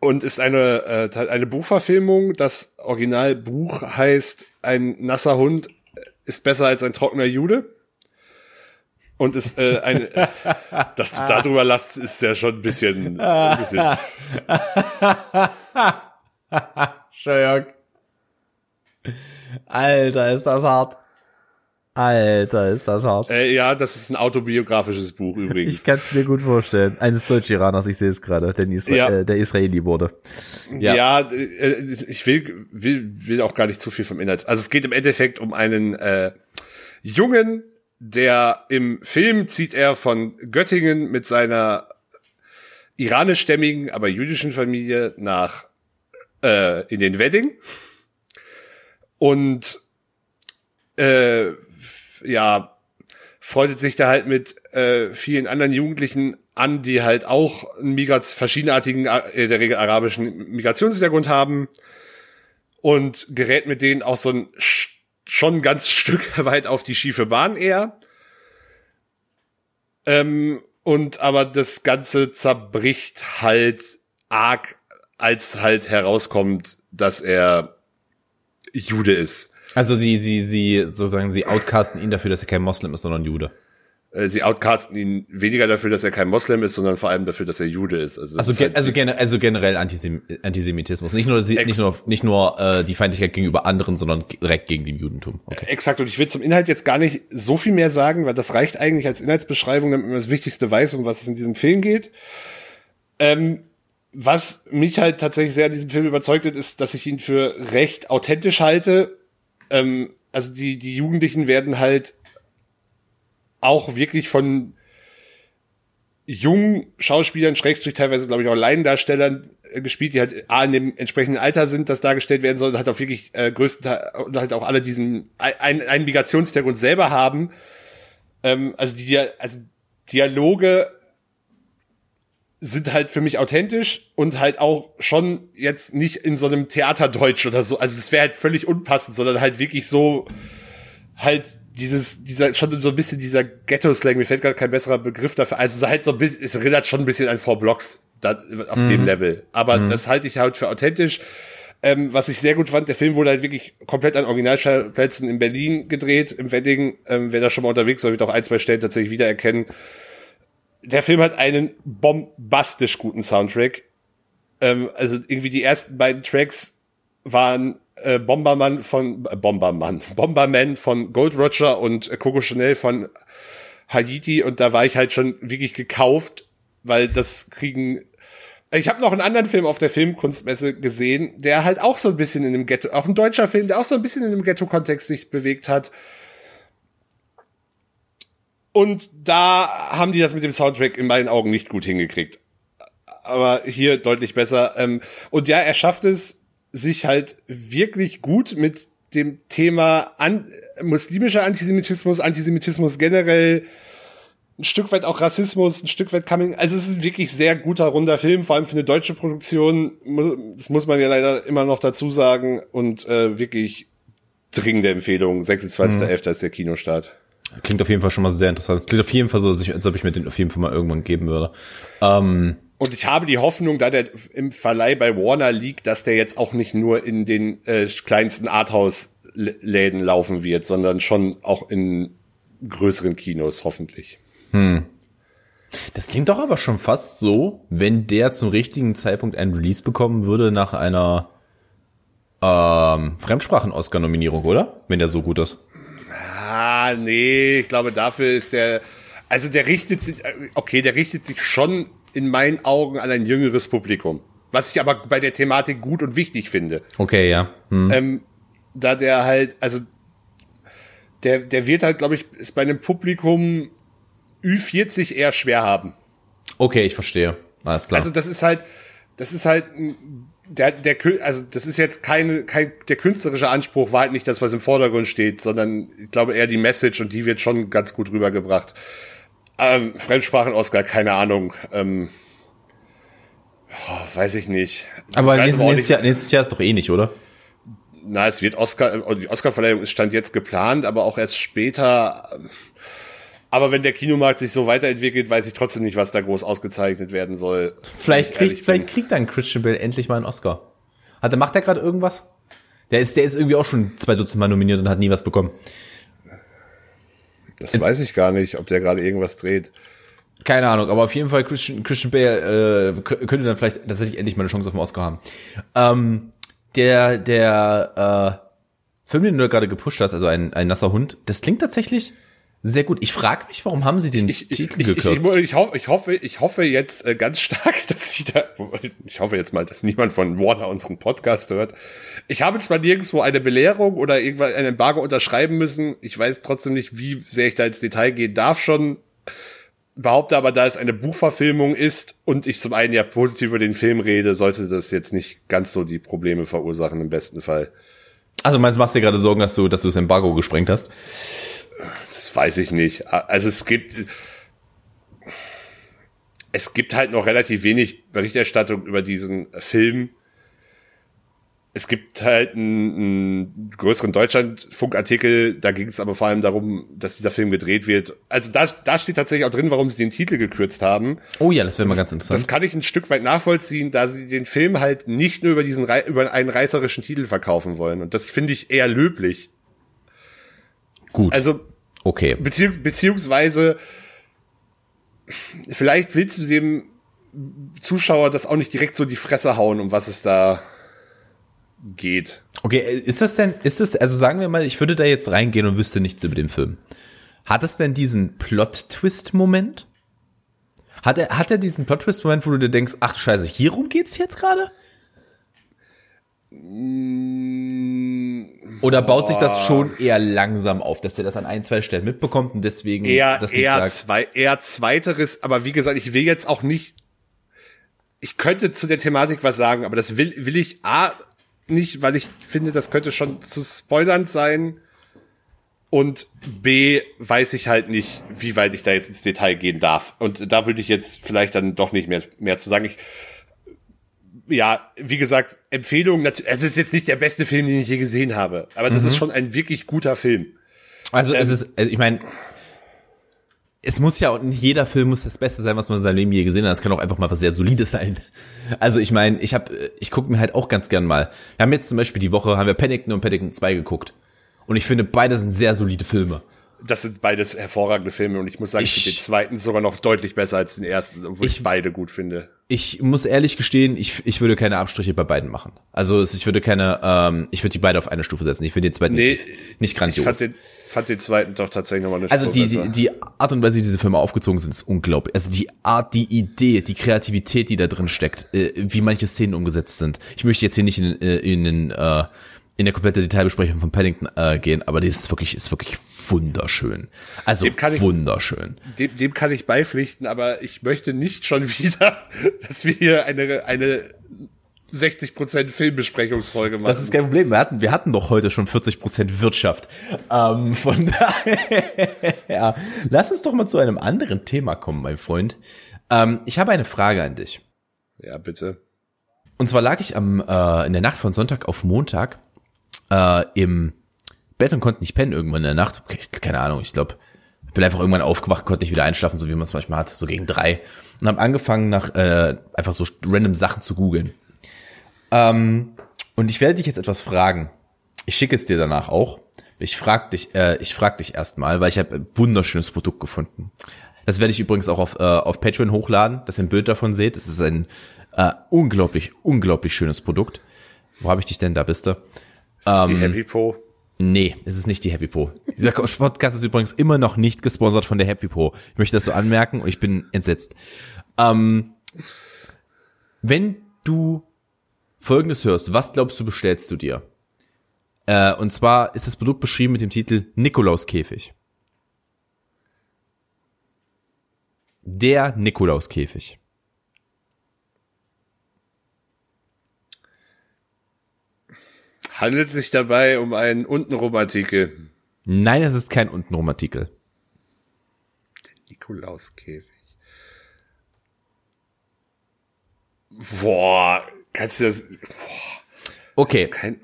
[0.00, 2.32] und ist eine, äh, eine Buchverfilmung.
[2.34, 5.68] Das Originalbuch heißt Ein nasser Hund
[6.24, 7.76] ist besser als ein trockener Jude.
[9.16, 10.08] Und ist äh, ein,
[10.96, 13.80] dass du darüber lachst, ist ja schon ein bisschen, ein bisschen
[17.12, 17.66] Schön.
[19.66, 20.98] Alter, ist das hart.
[21.94, 23.28] Alter, ist das hart.
[23.30, 25.74] Äh, ja, das ist ein autobiografisches Buch übrigens.
[25.74, 26.96] Ich kann es mir gut vorstellen.
[27.00, 29.08] Eines Deutsch-Iraners, ich sehe es gerade, der, Isra Ja.
[29.10, 30.10] äh, der Israeli wurde.
[30.78, 31.20] Ja, Ja.
[31.30, 34.48] äh, ich will, will, will auch gar nicht zu viel vom Inhalt.
[34.48, 36.32] Also es geht im Endeffekt um einen äh,
[37.02, 37.62] Jungen,
[37.98, 41.88] der im Film zieht er von Göttingen mit seiner
[42.96, 45.66] iranischstämmigen, aber jüdischen Familie nach
[46.42, 47.52] äh, in den Wedding
[49.18, 49.78] und
[50.96, 51.52] äh,
[52.24, 52.76] ja
[53.40, 58.32] freundet sich da halt mit äh, vielen anderen Jugendlichen an, die halt auch einen Migraz
[58.32, 61.68] verschiedenartigen, äh, der Regel arabischen Migrationshintergrund haben
[62.80, 64.90] und gerät mit denen auch so ein sch-
[65.26, 67.98] schon ein ganz Stück weit auf die schiefe Bahn eher.
[70.06, 73.82] Ähm, und aber das Ganze zerbricht halt
[74.28, 74.76] arg,
[75.18, 77.76] als halt herauskommt, dass er
[78.72, 79.51] Jude ist.
[79.74, 83.24] Also sie, sie, sie, sozusagen, sie outcasten ihn dafür, dass er kein Moslem ist, sondern
[83.24, 83.50] Jude.
[84.12, 87.46] Äh, Sie outcasten ihn weniger dafür, dass er kein Moslem ist, sondern vor allem dafür,
[87.46, 88.18] dass er Jude ist.
[88.18, 91.14] Also, Also, ist gen halt also, gen also generell Antisem Antisemitismus.
[91.14, 94.96] Nicht nur, nicht nur, nicht nur äh, die Feindlichkeit gegenüber anderen, sondern direkt gegen den
[94.96, 95.40] Judentum.
[95.46, 95.66] Okay.
[95.66, 98.54] Exakt, und ich will zum Inhalt jetzt gar nicht so viel mehr sagen, weil das
[98.54, 101.80] reicht eigentlich als Inhaltsbeschreibung, damit man das Wichtigste weiß, um was es in diesem Film
[101.80, 102.10] geht.
[103.18, 103.60] Ähm,
[104.12, 107.54] was mich halt tatsächlich sehr an diesem Film überzeugt hat, ist, dass ich ihn für
[107.72, 109.16] recht authentisch halte.
[109.72, 112.14] Ähm, also die, die Jugendlichen werden halt
[113.60, 114.74] auch wirklich von
[116.24, 120.96] jungen Schauspielern, Schrägstrich teilweise, glaube ich, auch Laiendarstellern äh, gespielt, die halt A, in dem
[120.96, 124.52] entsprechenden Alter sind, das dargestellt werden soll, und halt auch wirklich äh, größtenteils und halt
[124.52, 127.50] auch alle diesen ein- einen Migrationshintergrund selber haben.
[128.44, 129.60] Ähm, also die also
[130.12, 130.90] Dialoge
[132.64, 137.44] sind halt für mich authentisch und halt auch schon jetzt nicht in so einem Theaterdeutsch
[137.44, 137.80] oder so.
[137.80, 140.28] Also es wäre halt völlig unpassend, sondern halt wirklich so
[141.16, 145.34] halt dieses, dieser, schon so ein bisschen dieser Ghetto-Slang, mir fällt gerade kein besserer Begriff
[145.34, 145.58] dafür.
[145.58, 148.04] Also es ist halt so ein bisschen, es erinnert schon ein bisschen an Four Blocks
[148.20, 149.42] da, auf dem Level.
[149.50, 151.18] Aber das halte ich halt für authentisch.
[151.82, 155.40] Ähm, was ich sehr gut fand, der Film wurde halt wirklich komplett an Originalplätzen in
[155.40, 156.98] Berlin gedreht, im Wedding.
[157.08, 159.66] Ähm, wer da schon mal unterwegs war, wird auch ein, zwei Stellen tatsächlich wiedererkennen.
[160.82, 163.82] Der Film hat einen bombastisch guten Soundtrack.
[164.60, 166.78] Ähm, also irgendwie die ersten beiden Tracks
[167.24, 173.08] waren äh, Bomberman von äh, Bomberman, Bomberman von Gold Roger und äh, Coco Chanel von
[173.88, 176.48] Haiti und da war ich halt schon wirklich gekauft,
[176.82, 178.00] weil das kriegen
[178.74, 182.16] ich habe noch einen anderen Film auf der Filmkunstmesse gesehen, der halt auch so ein
[182.16, 184.42] bisschen in dem Ghetto, auch ein deutscher Film, der auch so ein bisschen in dem
[184.42, 185.90] Ghetto-Kontext sich bewegt hat.
[188.72, 192.40] Und da haben die das mit dem Soundtrack in meinen Augen nicht gut hingekriegt.
[193.24, 194.74] Aber hier deutlich besser.
[194.76, 196.40] Ähm, Und ja, er schafft es,
[196.72, 200.46] sich halt wirklich gut mit dem Thema an,
[200.82, 203.66] muslimischer Antisemitismus, Antisemitismus generell,
[204.58, 206.54] ein Stück weit auch Rassismus, ein Stück weit Coming.
[206.54, 209.92] Also es ist wirklich sehr guter, runder Film, vor allem für eine deutsche Produktion.
[210.56, 212.60] Das muss man ja leider immer noch dazu sagen.
[212.70, 213.88] Und äh, wirklich
[214.50, 215.42] dringende Empfehlung.
[215.42, 216.30] 26.11.
[216.30, 217.14] ist der Kinostart.
[217.62, 218.80] Klingt auf jeden Fall schon mal sehr interessant.
[218.80, 220.50] Es klingt auf jeden Fall so, als ich- als ob ich mir den auf jeden
[220.50, 221.52] Fall mal irgendwann geben würde.
[222.00, 226.16] Ähm, Und ich habe die Hoffnung, da der im Verleih bei Warner liegt, dass der
[226.16, 232.14] jetzt auch nicht nur in den äh, kleinsten Arthouse-Läden laufen wird, sondern schon auch in
[232.68, 234.18] größeren Kinos, hoffentlich.
[235.94, 240.24] Das klingt doch aber schon fast so, wenn der zum richtigen Zeitpunkt einen Release bekommen
[240.24, 241.28] würde nach einer
[242.42, 244.80] ähm, Fremdsprachen-Oscar-Nominierung, oder?
[244.88, 245.58] Wenn der so gut ist.
[246.54, 248.82] Ah, nee, ich glaube, dafür ist der,
[249.30, 250.16] also der richtet sich,
[250.52, 254.20] okay, der richtet sich schon in meinen Augen an ein jüngeres Publikum.
[254.50, 256.82] Was ich aber bei der Thematik gut und wichtig finde.
[256.98, 257.48] Okay, ja.
[257.70, 257.90] Hm.
[257.90, 258.20] Ähm,
[258.74, 259.80] da der halt, also
[261.22, 263.70] der, der wird halt, glaube ich, ist bei einem Publikum
[264.44, 265.94] Ü40 eher schwer haben.
[266.58, 267.38] Okay, ich verstehe.
[267.64, 267.98] Alles klar.
[267.98, 268.62] Also das ist halt,
[269.16, 269.64] das ist halt
[270.52, 274.42] der, der, also das ist jetzt keine, kein, der künstlerische Anspruch war halt nicht das,
[274.42, 277.94] was im Vordergrund steht, sondern ich glaube eher die Message und die wird schon ganz
[277.94, 278.74] gut rübergebracht.
[279.58, 281.54] Ähm, Fremdsprachen-Oscar, keine Ahnung.
[281.72, 282.10] Ähm,
[283.88, 284.86] oh, weiß ich nicht.
[285.14, 287.12] Aber nächstes, nächstes, Jahr, nächstes Jahr ist doch eh nicht, oder?
[288.04, 292.38] Na, es wird Oscar, die Oscar-Verleihung ist stand jetzt geplant, aber auch erst später.
[293.52, 297.12] Aber wenn der Kinomarkt sich so weiterentwickelt, weiß ich trotzdem nicht, was da groß ausgezeichnet
[297.12, 297.74] werden soll.
[297.98, 300.62] Vielleicht kriegt, vielleicht kriegt dann Christian Bale endlich mal einen Oscar.
[301.20, 302.24] Hat, macht er gerade irgendwas?
[302.90, 305.22] Der ist, der ist irgendwie auch schon zwei Dutzend Mal nominiert und hat nie was
[305.22, 305.50] bekommen.
[307.58, 309.70] Das Jetzt, weiß ich gar nicht, ob der gerade irgendwas dreht.
[310.44, 314.38] Keine Ahnung, aber auf jeden Fall Christian, Christian Bale äh, könnte dann vielleicht tatsächlich endlich
[314.38, 315.20] mal eine Chance auf den Oscar haben.
[315.74, 316.30] Ähm,
[316.74, 321.42] der der äh, Film, den du gerade gepusht hast, also ein, ein nasser Hund, das
[321.42, 322.14] klingt tatsächlich
[322.64, 322.98] sehr gut.
[323.00, 325.26] Ich frage mich, warum haben sie den ich, Titel ich, gekürzt?
[325.26, 328.44] Ich, ich, hoffe, ich, hoffe, ich hoffe jetzt äh, ganz stark, dass ich da,
[329.04, 331.74] ich hoffe jetzt mal, dass niemand von Warner unseren Podcast hört.
[332.28, 335.96] Ich habe zwar nirgendwo eine Belehrung oder irgendwann ein Embargo unterschreiben müssen.
[336.02, 338.98] Ich weiß trotzdem nicht, wie sehr ich da ins Detail gehen darf schon.
[339.96, 343.74] Behaupte aber, da es eine Buchverfilmung ist und ich zum einen ja positiv über den
[343.74, 347.72] Film rede, sollte das jetzt nicht ganz so die Probleme verursachen im besten Fall.
[348.44, 350.90] Also meinst du, machst dir gerade Sorgen, dass du, dass du das Embargo gesprengt hast?
[352.34, 353.08] Weiß ich nicht.
[353.08, 353.94] Also es gibt,
[356.52, 360.10] es gibt halt noch relativ wenig Berichterstattung über diesen Film.
[361.74, 367.16] Es gibt halt einen, einen größeren Deutschlandfunkartikel, da ging es aber vor allem darum, dass
[367.16, 368.14] dieser Film gedreht wird.
[368.28, 371.18] Also da, da steht tatsächlich auch drin, warum sie den Titel gekürzt haben.
[371.38, 372.38] Oh ja, das wäre mal ganz interessant.
[372.38, 375.62] Das kann ich ein Stück weit nachvollziehen, da sie den Film halt nicht nur über
[375.62, 378.02] diesen über einen reißerischen Titel verkaufen wollen.
[378.02, 379.48] Und das finde ich eher löblich.
[381.14, 381.32] Gut.
[381.32, 381.71] Also
[382.04, 382.34] okay.
[382.34, 383.78] Beziehungs beziehungsweise
[385.70, 386.84] vielleicht willst du dem
[387.80, 390.62] Zuschauer das auch nicht direkt so die Fresse hauen, um was es da
[391.96, 392.42] geht.
[392.62, 395.66] Okay, ist das denn, ist es, also sagen wir mal, ich würde da jetzt reingehen
[395.66, 396.78] und wüsste nichts über den Film.
[397.44, 399.86] Hat es denn diesen Plot-Twist-Moment?
[401.02, 404.38] Hat er, hat er diesen Plot-Twist-Moment, wo du dir denkst, ach scheiße, hierum geht's jetzt
[404.38, 404.70] gerade?
[408.80, 412.04] Oder baut sich das schon eher langsam auf, dass er das an ein, zwei Stellen
[412.04, 413.90] mitbekommt und deswegen eher, das nicht eher sagt?
[413.90, 416.96] Zwei, eher zweiteres, aber wie gesagt, ich will jetzt auch nicht,
[418.20, 421.12] ich könnte zu der Thematik was sagen, aber das will, will ich A,
[421.68, 424.78] nicht, weil ich finde, das könnte schon zu spoilernd sein.
[425.90, 426.26] Und
[426.62, 430.14] B, weiß ich halt nicht, wie weit ich da jetzt ins Detail gehen darf.
[430.18, 432.86] Und da würde ich jetzt vielleicht dann doch nicht mehr, mehr zu sagen.
[432.86, 432.96] Ich,
[434.48, 438.34] ja, wie gesagt, Empfehlung, es ist jetzt nicht der beste Film, den ich je gesehen
[438.34, 439.08] habe, aber das mhm.
[439.08, 440.46] ist schon ein wirklich guter Film.
[441.12, 442.20] Also ähm, es ist, also ich meine,
[443.82, 446.32] es muss ja, nicht jeder Film muss das Beste sein, was man in seinem Leben
[446.32, 446.72] je gesehen hat.
[446.72, 448.16] Es kann auch einfach mal was sehr Solides sein.
[448.78, 451.30] Also ich meine, ich habe, ich gucke mir halt auch ganz gern mal.
[451.56, 454.14] Wir haben jetzt zum Beispiel die Woche, haben wir Paddington und Paddington 2 geguckt.
[454.66, 456.42] Und ich finde, beide sind sehr solide Filme.
[456.86, 459.80] Das sind beides hervorragende Filme und ich muss sagen, ich, ich finde den zweiten sogar
[459.80, 462.48] noch deutlich besser als den ersten, obwohl ich, ich beide gut finde.
[462.68, 465.72] Ich muss ehrlich gestehen, ich, ich würde keine Abstriche bei beiden machen.
[465.92, 468.64] Also ich würde keine, ähm, ich würde die beide auf eine Stufe setzen.
[468.64, 469.46] Ich finde den zweiten nee, nicht,
[469.78, 470.18] nicht grandios.
[470.18, 470.54] Ich fand den,
[470.88, 473.82] fand den zweiten doch tatsächlich nochmal eine Also die, die, die Art und Weise, wie
[473.82, 475.34] diese Filme aufgezogen sind, ist unglaublich.
[475.34, 479.54] Also die Art, die Idee, die Kreativität, die da drin steckt, äh, wie manche Szenen
[479.54, 480.18] umgesetzt sind.
[480.36, 482.24] Ich möchte jetzt hier nicht in, äh, in, in, äh,
[482.82, 485.96] in der komplette Detailbesprechung von Paddington äh, gehen, aber das ist wirklich, ist wirklich
[486.28, 487.08] wunderschön.
[487.44, 488.76] Also wunderschön.
[488.90, 492.18] Ich, dem, dem kann ich beipflichten, aber ich möchte nicht schon wieder,
[492.66, 494.02] dass wir hier eine, eine
[494.92, 496.88] 60% Filmbesprechungsfolge machen.
[496.88, 497.50] Das ist kein Problem.
[497.50, 499.88] Wir hatten, wir hatten doch heute schon 40% Wirtschaft.
[500.28, 502.74] Ähm, von daher, ja,
[503.08, 505.56] lass uns doch mal zu einem anderen Thema kommen, mein Freund.
[506.10, 507.60] Ähm, ich habe eine Frage an dich.
[508.18, 508.82] Ja, bitte.
[509.56, 512.40] Und zwar lag ich am äh, in der Nacht von Sonntag auf Montag
[513.12, 513.92] äh, im
[514.58, 516.02] Bett und konnte nicht pennen irgendwann in der Nacht.
[516.40, 517.16] Keine Ahnung, ich glaube,
[517.74, 520.26] bin einfach irgendwann aufgewacht, konnte nicht wieder einschlafen, so wie man es manchmal hat, so
[520.26, 520.80] gegen drei.
[521.20, 524.34] Und habe angefangen, nach äh, einfach so random Sachen zu googeln.
[525.30, 525.92] Ähm,
[526.34, 527.70] und ich werde dich jetzt etwas fragen.
[528.26, 529.38] Ich schicke es dir danach auch.
[529.78, 533.72] Ich frag dich, äh, ich frag dich erstmal, weil ich habe ein wunderschönes Produkt gefunden.
[534.26, 537.14] Das werde ich übrigens auch auf, äh, auf Patreon hochladen, dass ihr ein Bild davon
[537.14, 537.36] seht.
[537.36, 537.86] Das ist ein
[538.36, 540.60] äh, unglaublich, unglaublich schönes Produkt.
[541.20, 541.74] Wo habe ich dich denn?
[541.74, 542.16] Da bist du.
[542.84, 543.76] Ist ähm, die Happy Po?
[544.18, 545.52] Nee, es ist nicht die Happy Po.
[545.76, 548.74] Dieser Podcast ist übrigens immer noch nicht gesponsert von der Happy Po.
[548.92, 550.74] Ich möchte das so anmerken und ich bin entsetzt.
[551.38, 551.94] Ähm,
[553.40, 554.42] wenn du
[555.18, 557.22] Folgendes hörst, was glaubst du, bestellst du dir?
[558.26, 561.54] Äh, und zwar ist das Produkt beschrieben mit dem Titel Nikolauskäfig.
[565.02, 566.58] Der Nikolauskäfig.
[572.42, 575.10] Handelt es sich dabei um einen Untenrum-Artikel?
[575.44, 577.08] Nein, es ist kein Untenrum-Artikel.
[578.90, 579.88] Nikolauskäfig.
[583.60, 585.08] Boah, kannst du das.
[585.08, 585.16] Boah,
[586.34, 587.00] Okay, kein.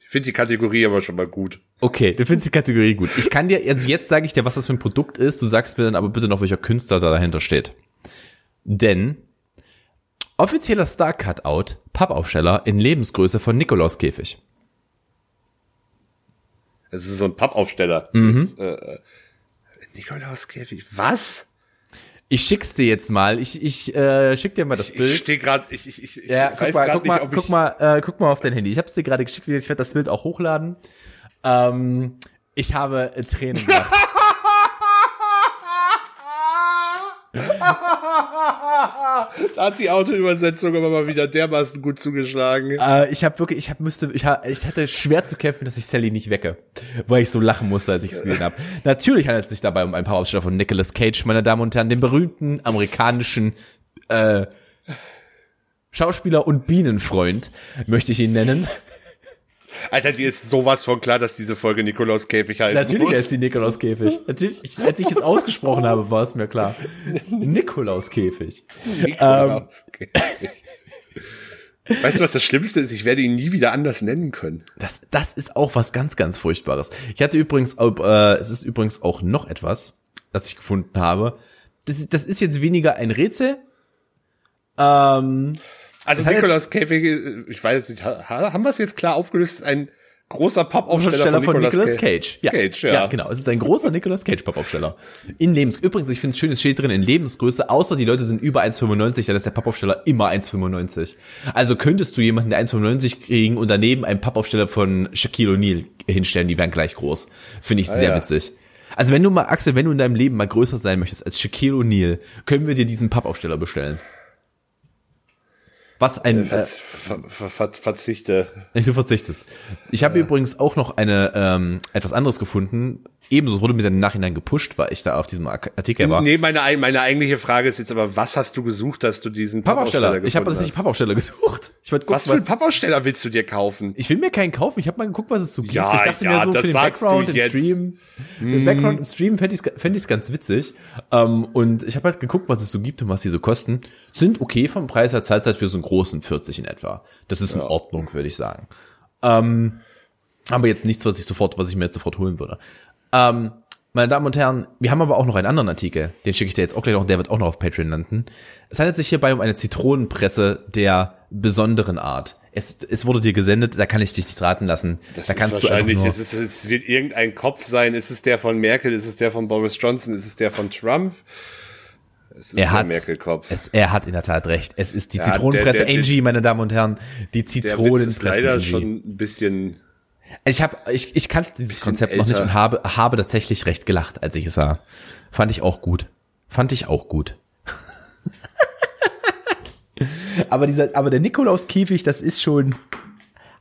[0.00, 1.60] Ich finde die Kategorie aber schon mal gut.
[1.80, 3.08] okay, du findest die Kategorie gut.
[3.16, 5.40] Ich kann dir, also jetzt sage ich dir, was das für ein Produkt ist.
[5.40, 7.72] Du sagst mir dann aber bitte noch, welcher Künstler da dahinter steht.
[8.64, 9.16] Denn
[10.36, 14.38] offizieller Star-Cutout, Pappaufsteller in Lebensgröße von Nikolauskäfig.
[16.90, 18.08] Es ist so ein Pappaufsteller.
[18.12, 18.40] Mhm.
[18.40, 18.98] Jetzt, äh, äh,
[19.94, 20.96] Nikolauskäfig.
[20.96, 21.48] Was?
[22.28, 23.38] Ich schick's dir jetzt mal.
[23.38, 25.20] Ich, ich äh, schick dir mal das Ich Bild.
[25.22, 27.48] stehe gerade, ich, ich, ich, ich Ja, guck mal, guck nicht, mal, guck ich.
[27.48, 28.70] mal, äh, guck mal auf dein Handy.
[28.70, 29.46] Ich habe es dir gerade geschickt.
[29.48, 30.76] Ich werde das Bild auch hochladen.
[31.42, 32.18] Ähm,
[32.54, 33.92] ich habe Tränen gemacht.
[39.54, 42.78] Da hat die Autoübersetzung aber mal wieder dermaßen gut zugeschlagen.
[42.78, 45.76] äh, ich habe wirklich, ich hab, müsste, ich, hab, ich hatte schwer zu kämpfen, dass
[45.76, 46.56] ich Sally nicht wecke,
[47.06, 48.54] weil ich so lachen musste, als ich es gesehen habe.
[48.84, 51.74] Natürlich handelt es sich dabei um ein paar Aussteller von Nicolas Cage, meine Damen und
[51.74, 53.54] Herren, den berühmten amerikanischen
[54.08, 54.46] äh,
[55.90, 57.50] Schauspieler und Bienenfreund
[57.86, 58.66] möchte ich ihn nennen.
[59.90, 62.74] Alter, dir ist sowas von klar, dass diese Folge Nikolauskäfig heißt.
[62.74, 64.20] Natürlich heißt die Nikolauskäfig.
[64.26, 66.74] Natürlich, ich, als ich es ausgesprochen habe, war es mir klar.
[67.30, 68.64] Nikolauskäfig.
[69.02, 70.10] Nikolauskäfig.
[72.02, 72.92] Weißt du, was das Schlimmste ist?
[72.92, 74.64] Ich werde ihn nie wieder anders nennen können.
[74.78, 76.88] Das, das ist auch was ganz, ganz Furchtbares.
[77.14, 79.92] Ich hatte übrigens, auch, äh, es ist übrigens auch noch etwas,
[80.32, 81.36] das ich gefunden habe.
[81.84, 83.58] Das, ist- das ist jetzt weniger ein Rätsel.
[84.78, 85.52] Ähm,
[86.04, 89.60] Also hat Nikolauskäfig, äh, ich weiß nicht, ha- haben wir es jetzt klar aufgelöst?
[89.60, 89.88] Ist ein
[90.28, 92.38] großer Pappaufsteller Aufsteller von, von Nicolas Nicolas Cage.
[92.40, 92.50] Ja.
[92.50, 92.92] Cage, ja.
[92.92, 93.30] ja, genau.
[93.30, 94.96] Es ist ein großer Nicolas Cage Pappaufsteller.
[95.38, 95.76] In Lebens.
[95.76, 98.62] Übrigens, ich finde es schön, es steht drin in Lebensgröße, außer die Leute sind über
[98.62, 101.14] 1,95, dann ist der Pappaufsteller immer 1,95.
[101.52, 106.48] Also könntest du jemanden, der 1,95 kriegen und daneben einen Pappaufsteller von Shaquille O'Neal hinstellen,
[106.48, 107.28] die wären gleich groß.
[107.60, 108.16] Finde ich sehr ja.
[108.16, 108.52] witzig.
[108.96, 111.38] Also wenn du mal, Axel, wenn du in deinem Leben mal größer sein möchtest als
[111.40, 113.98] Shaquille O'Neal, können wir dir diesen Pappaufsteller bestellen.
[116.04, 118.46] Was ein, äh, Ver, ver, ver, ver, verzichte.
[118.74, 119.44] Du verzichtest.
[119.90, 123.04] Ich habe übrigens auch noch eine ähm, etwas anderes gefunden.
[123.30, 126.10] Ebenso es wurde mir dann im Nachhinein gepusht, weil ich da auf diesem Ar- Artikel
[126.10, 126.20] war.
[126.20, 129.30] Nee, meine, ein- meine eigentliche Frage ist jetzt aber, was hast du gesucht, dass du
[129.30, 130.22] diesen Pappaufsteller.
[130.24, 130.74] Ich habe tatsächlich?
[130.74, 131.72] Pappaufsteller gesucht.
[131.82, 133.94] Ich wollte gucken, Was für einen Pappaufsteller willst du dir kaufen?
[133.96, 134.78] ich will mir keinen kaufen.
[134.80, 135.74] Ich habe mal geguckt, was es so gibt.
[135.74, 137.34] Ja, ich dachte ja, mir so für den du Background im.
[137.34, 137.48] Hm.
[137.48, 137.98] Stream.
[138.42, 140.74] Den Background im Stream fände ich fänd ich's ganz witzig.
[141.10, 143.80] Ähm, und ich habe halt geguckt, was es so gibt und was die so kosten.
[144.12, 147.04] Sind okay vom Preis her, zahlt halt für so einen großen 40 in etwa.
[147.28, 148.66] Das ist in Ordnung, würde ich sagen.
[149.22, 149.80] Ähm,
[150.50, 152.58] aber jetzt nichts, was ich sofort, was ich mir jetzt sofort holen würde.
[153.12, 153.52] Ähm,
[153.92, 156.54] meine Damen und Herren, wir haben aber auch noch einen anderen Artikel, den schicke ich
[156.54, 158.26] dir jetzt auch gleich noch, der wird auch noch auf Patreon landen.
[158.68, 162.36] Es handelt sich hierbei um eine Zitronenpresse der besonderen Art.
[162.50, 164.98] Es, es wurde dir gesendet, da kann ich dich nicht raten lassen.
[165.14, 167.94] Das da ist kannst du einfach wahrscheinlich, nur, es, ist, es wird irgendein Kopf sein.
[167.94, 168.92] Ist es der von Merkel?
[168.92, 170.12] Ist es der von Boris Johnson?
[170.12, 171.14] Ist es der von Trump?
[172.36, 173.50] Es ist er der hat, Merkel-Kopf.
[173.50, 174.72] es, er hat in der Tat recht.
[174.76, 176.98] Es ist die Ja, Zitronenpresse der- der- Angie, meine Damen und Herren.
[177.32, 178.70] Die Der Witz ist Zitronenpresse leider Angie.
[178.70, 179.76] schon ein bisschen
[180.44, 182.42] Ich habe, ich, ich kannte dieses Konzept noch nicht älter.
[182.42, 184.80] und habe, habe tatsächlich recht gelacht, als ich es sah.
[185.30, 186.08] Fand ich auch gut.
[186.48, 187.36] Fand ich auch gut.
[190.50, 192.74] aber dieser, aber der Nikolaus-Käfig, das ist schon,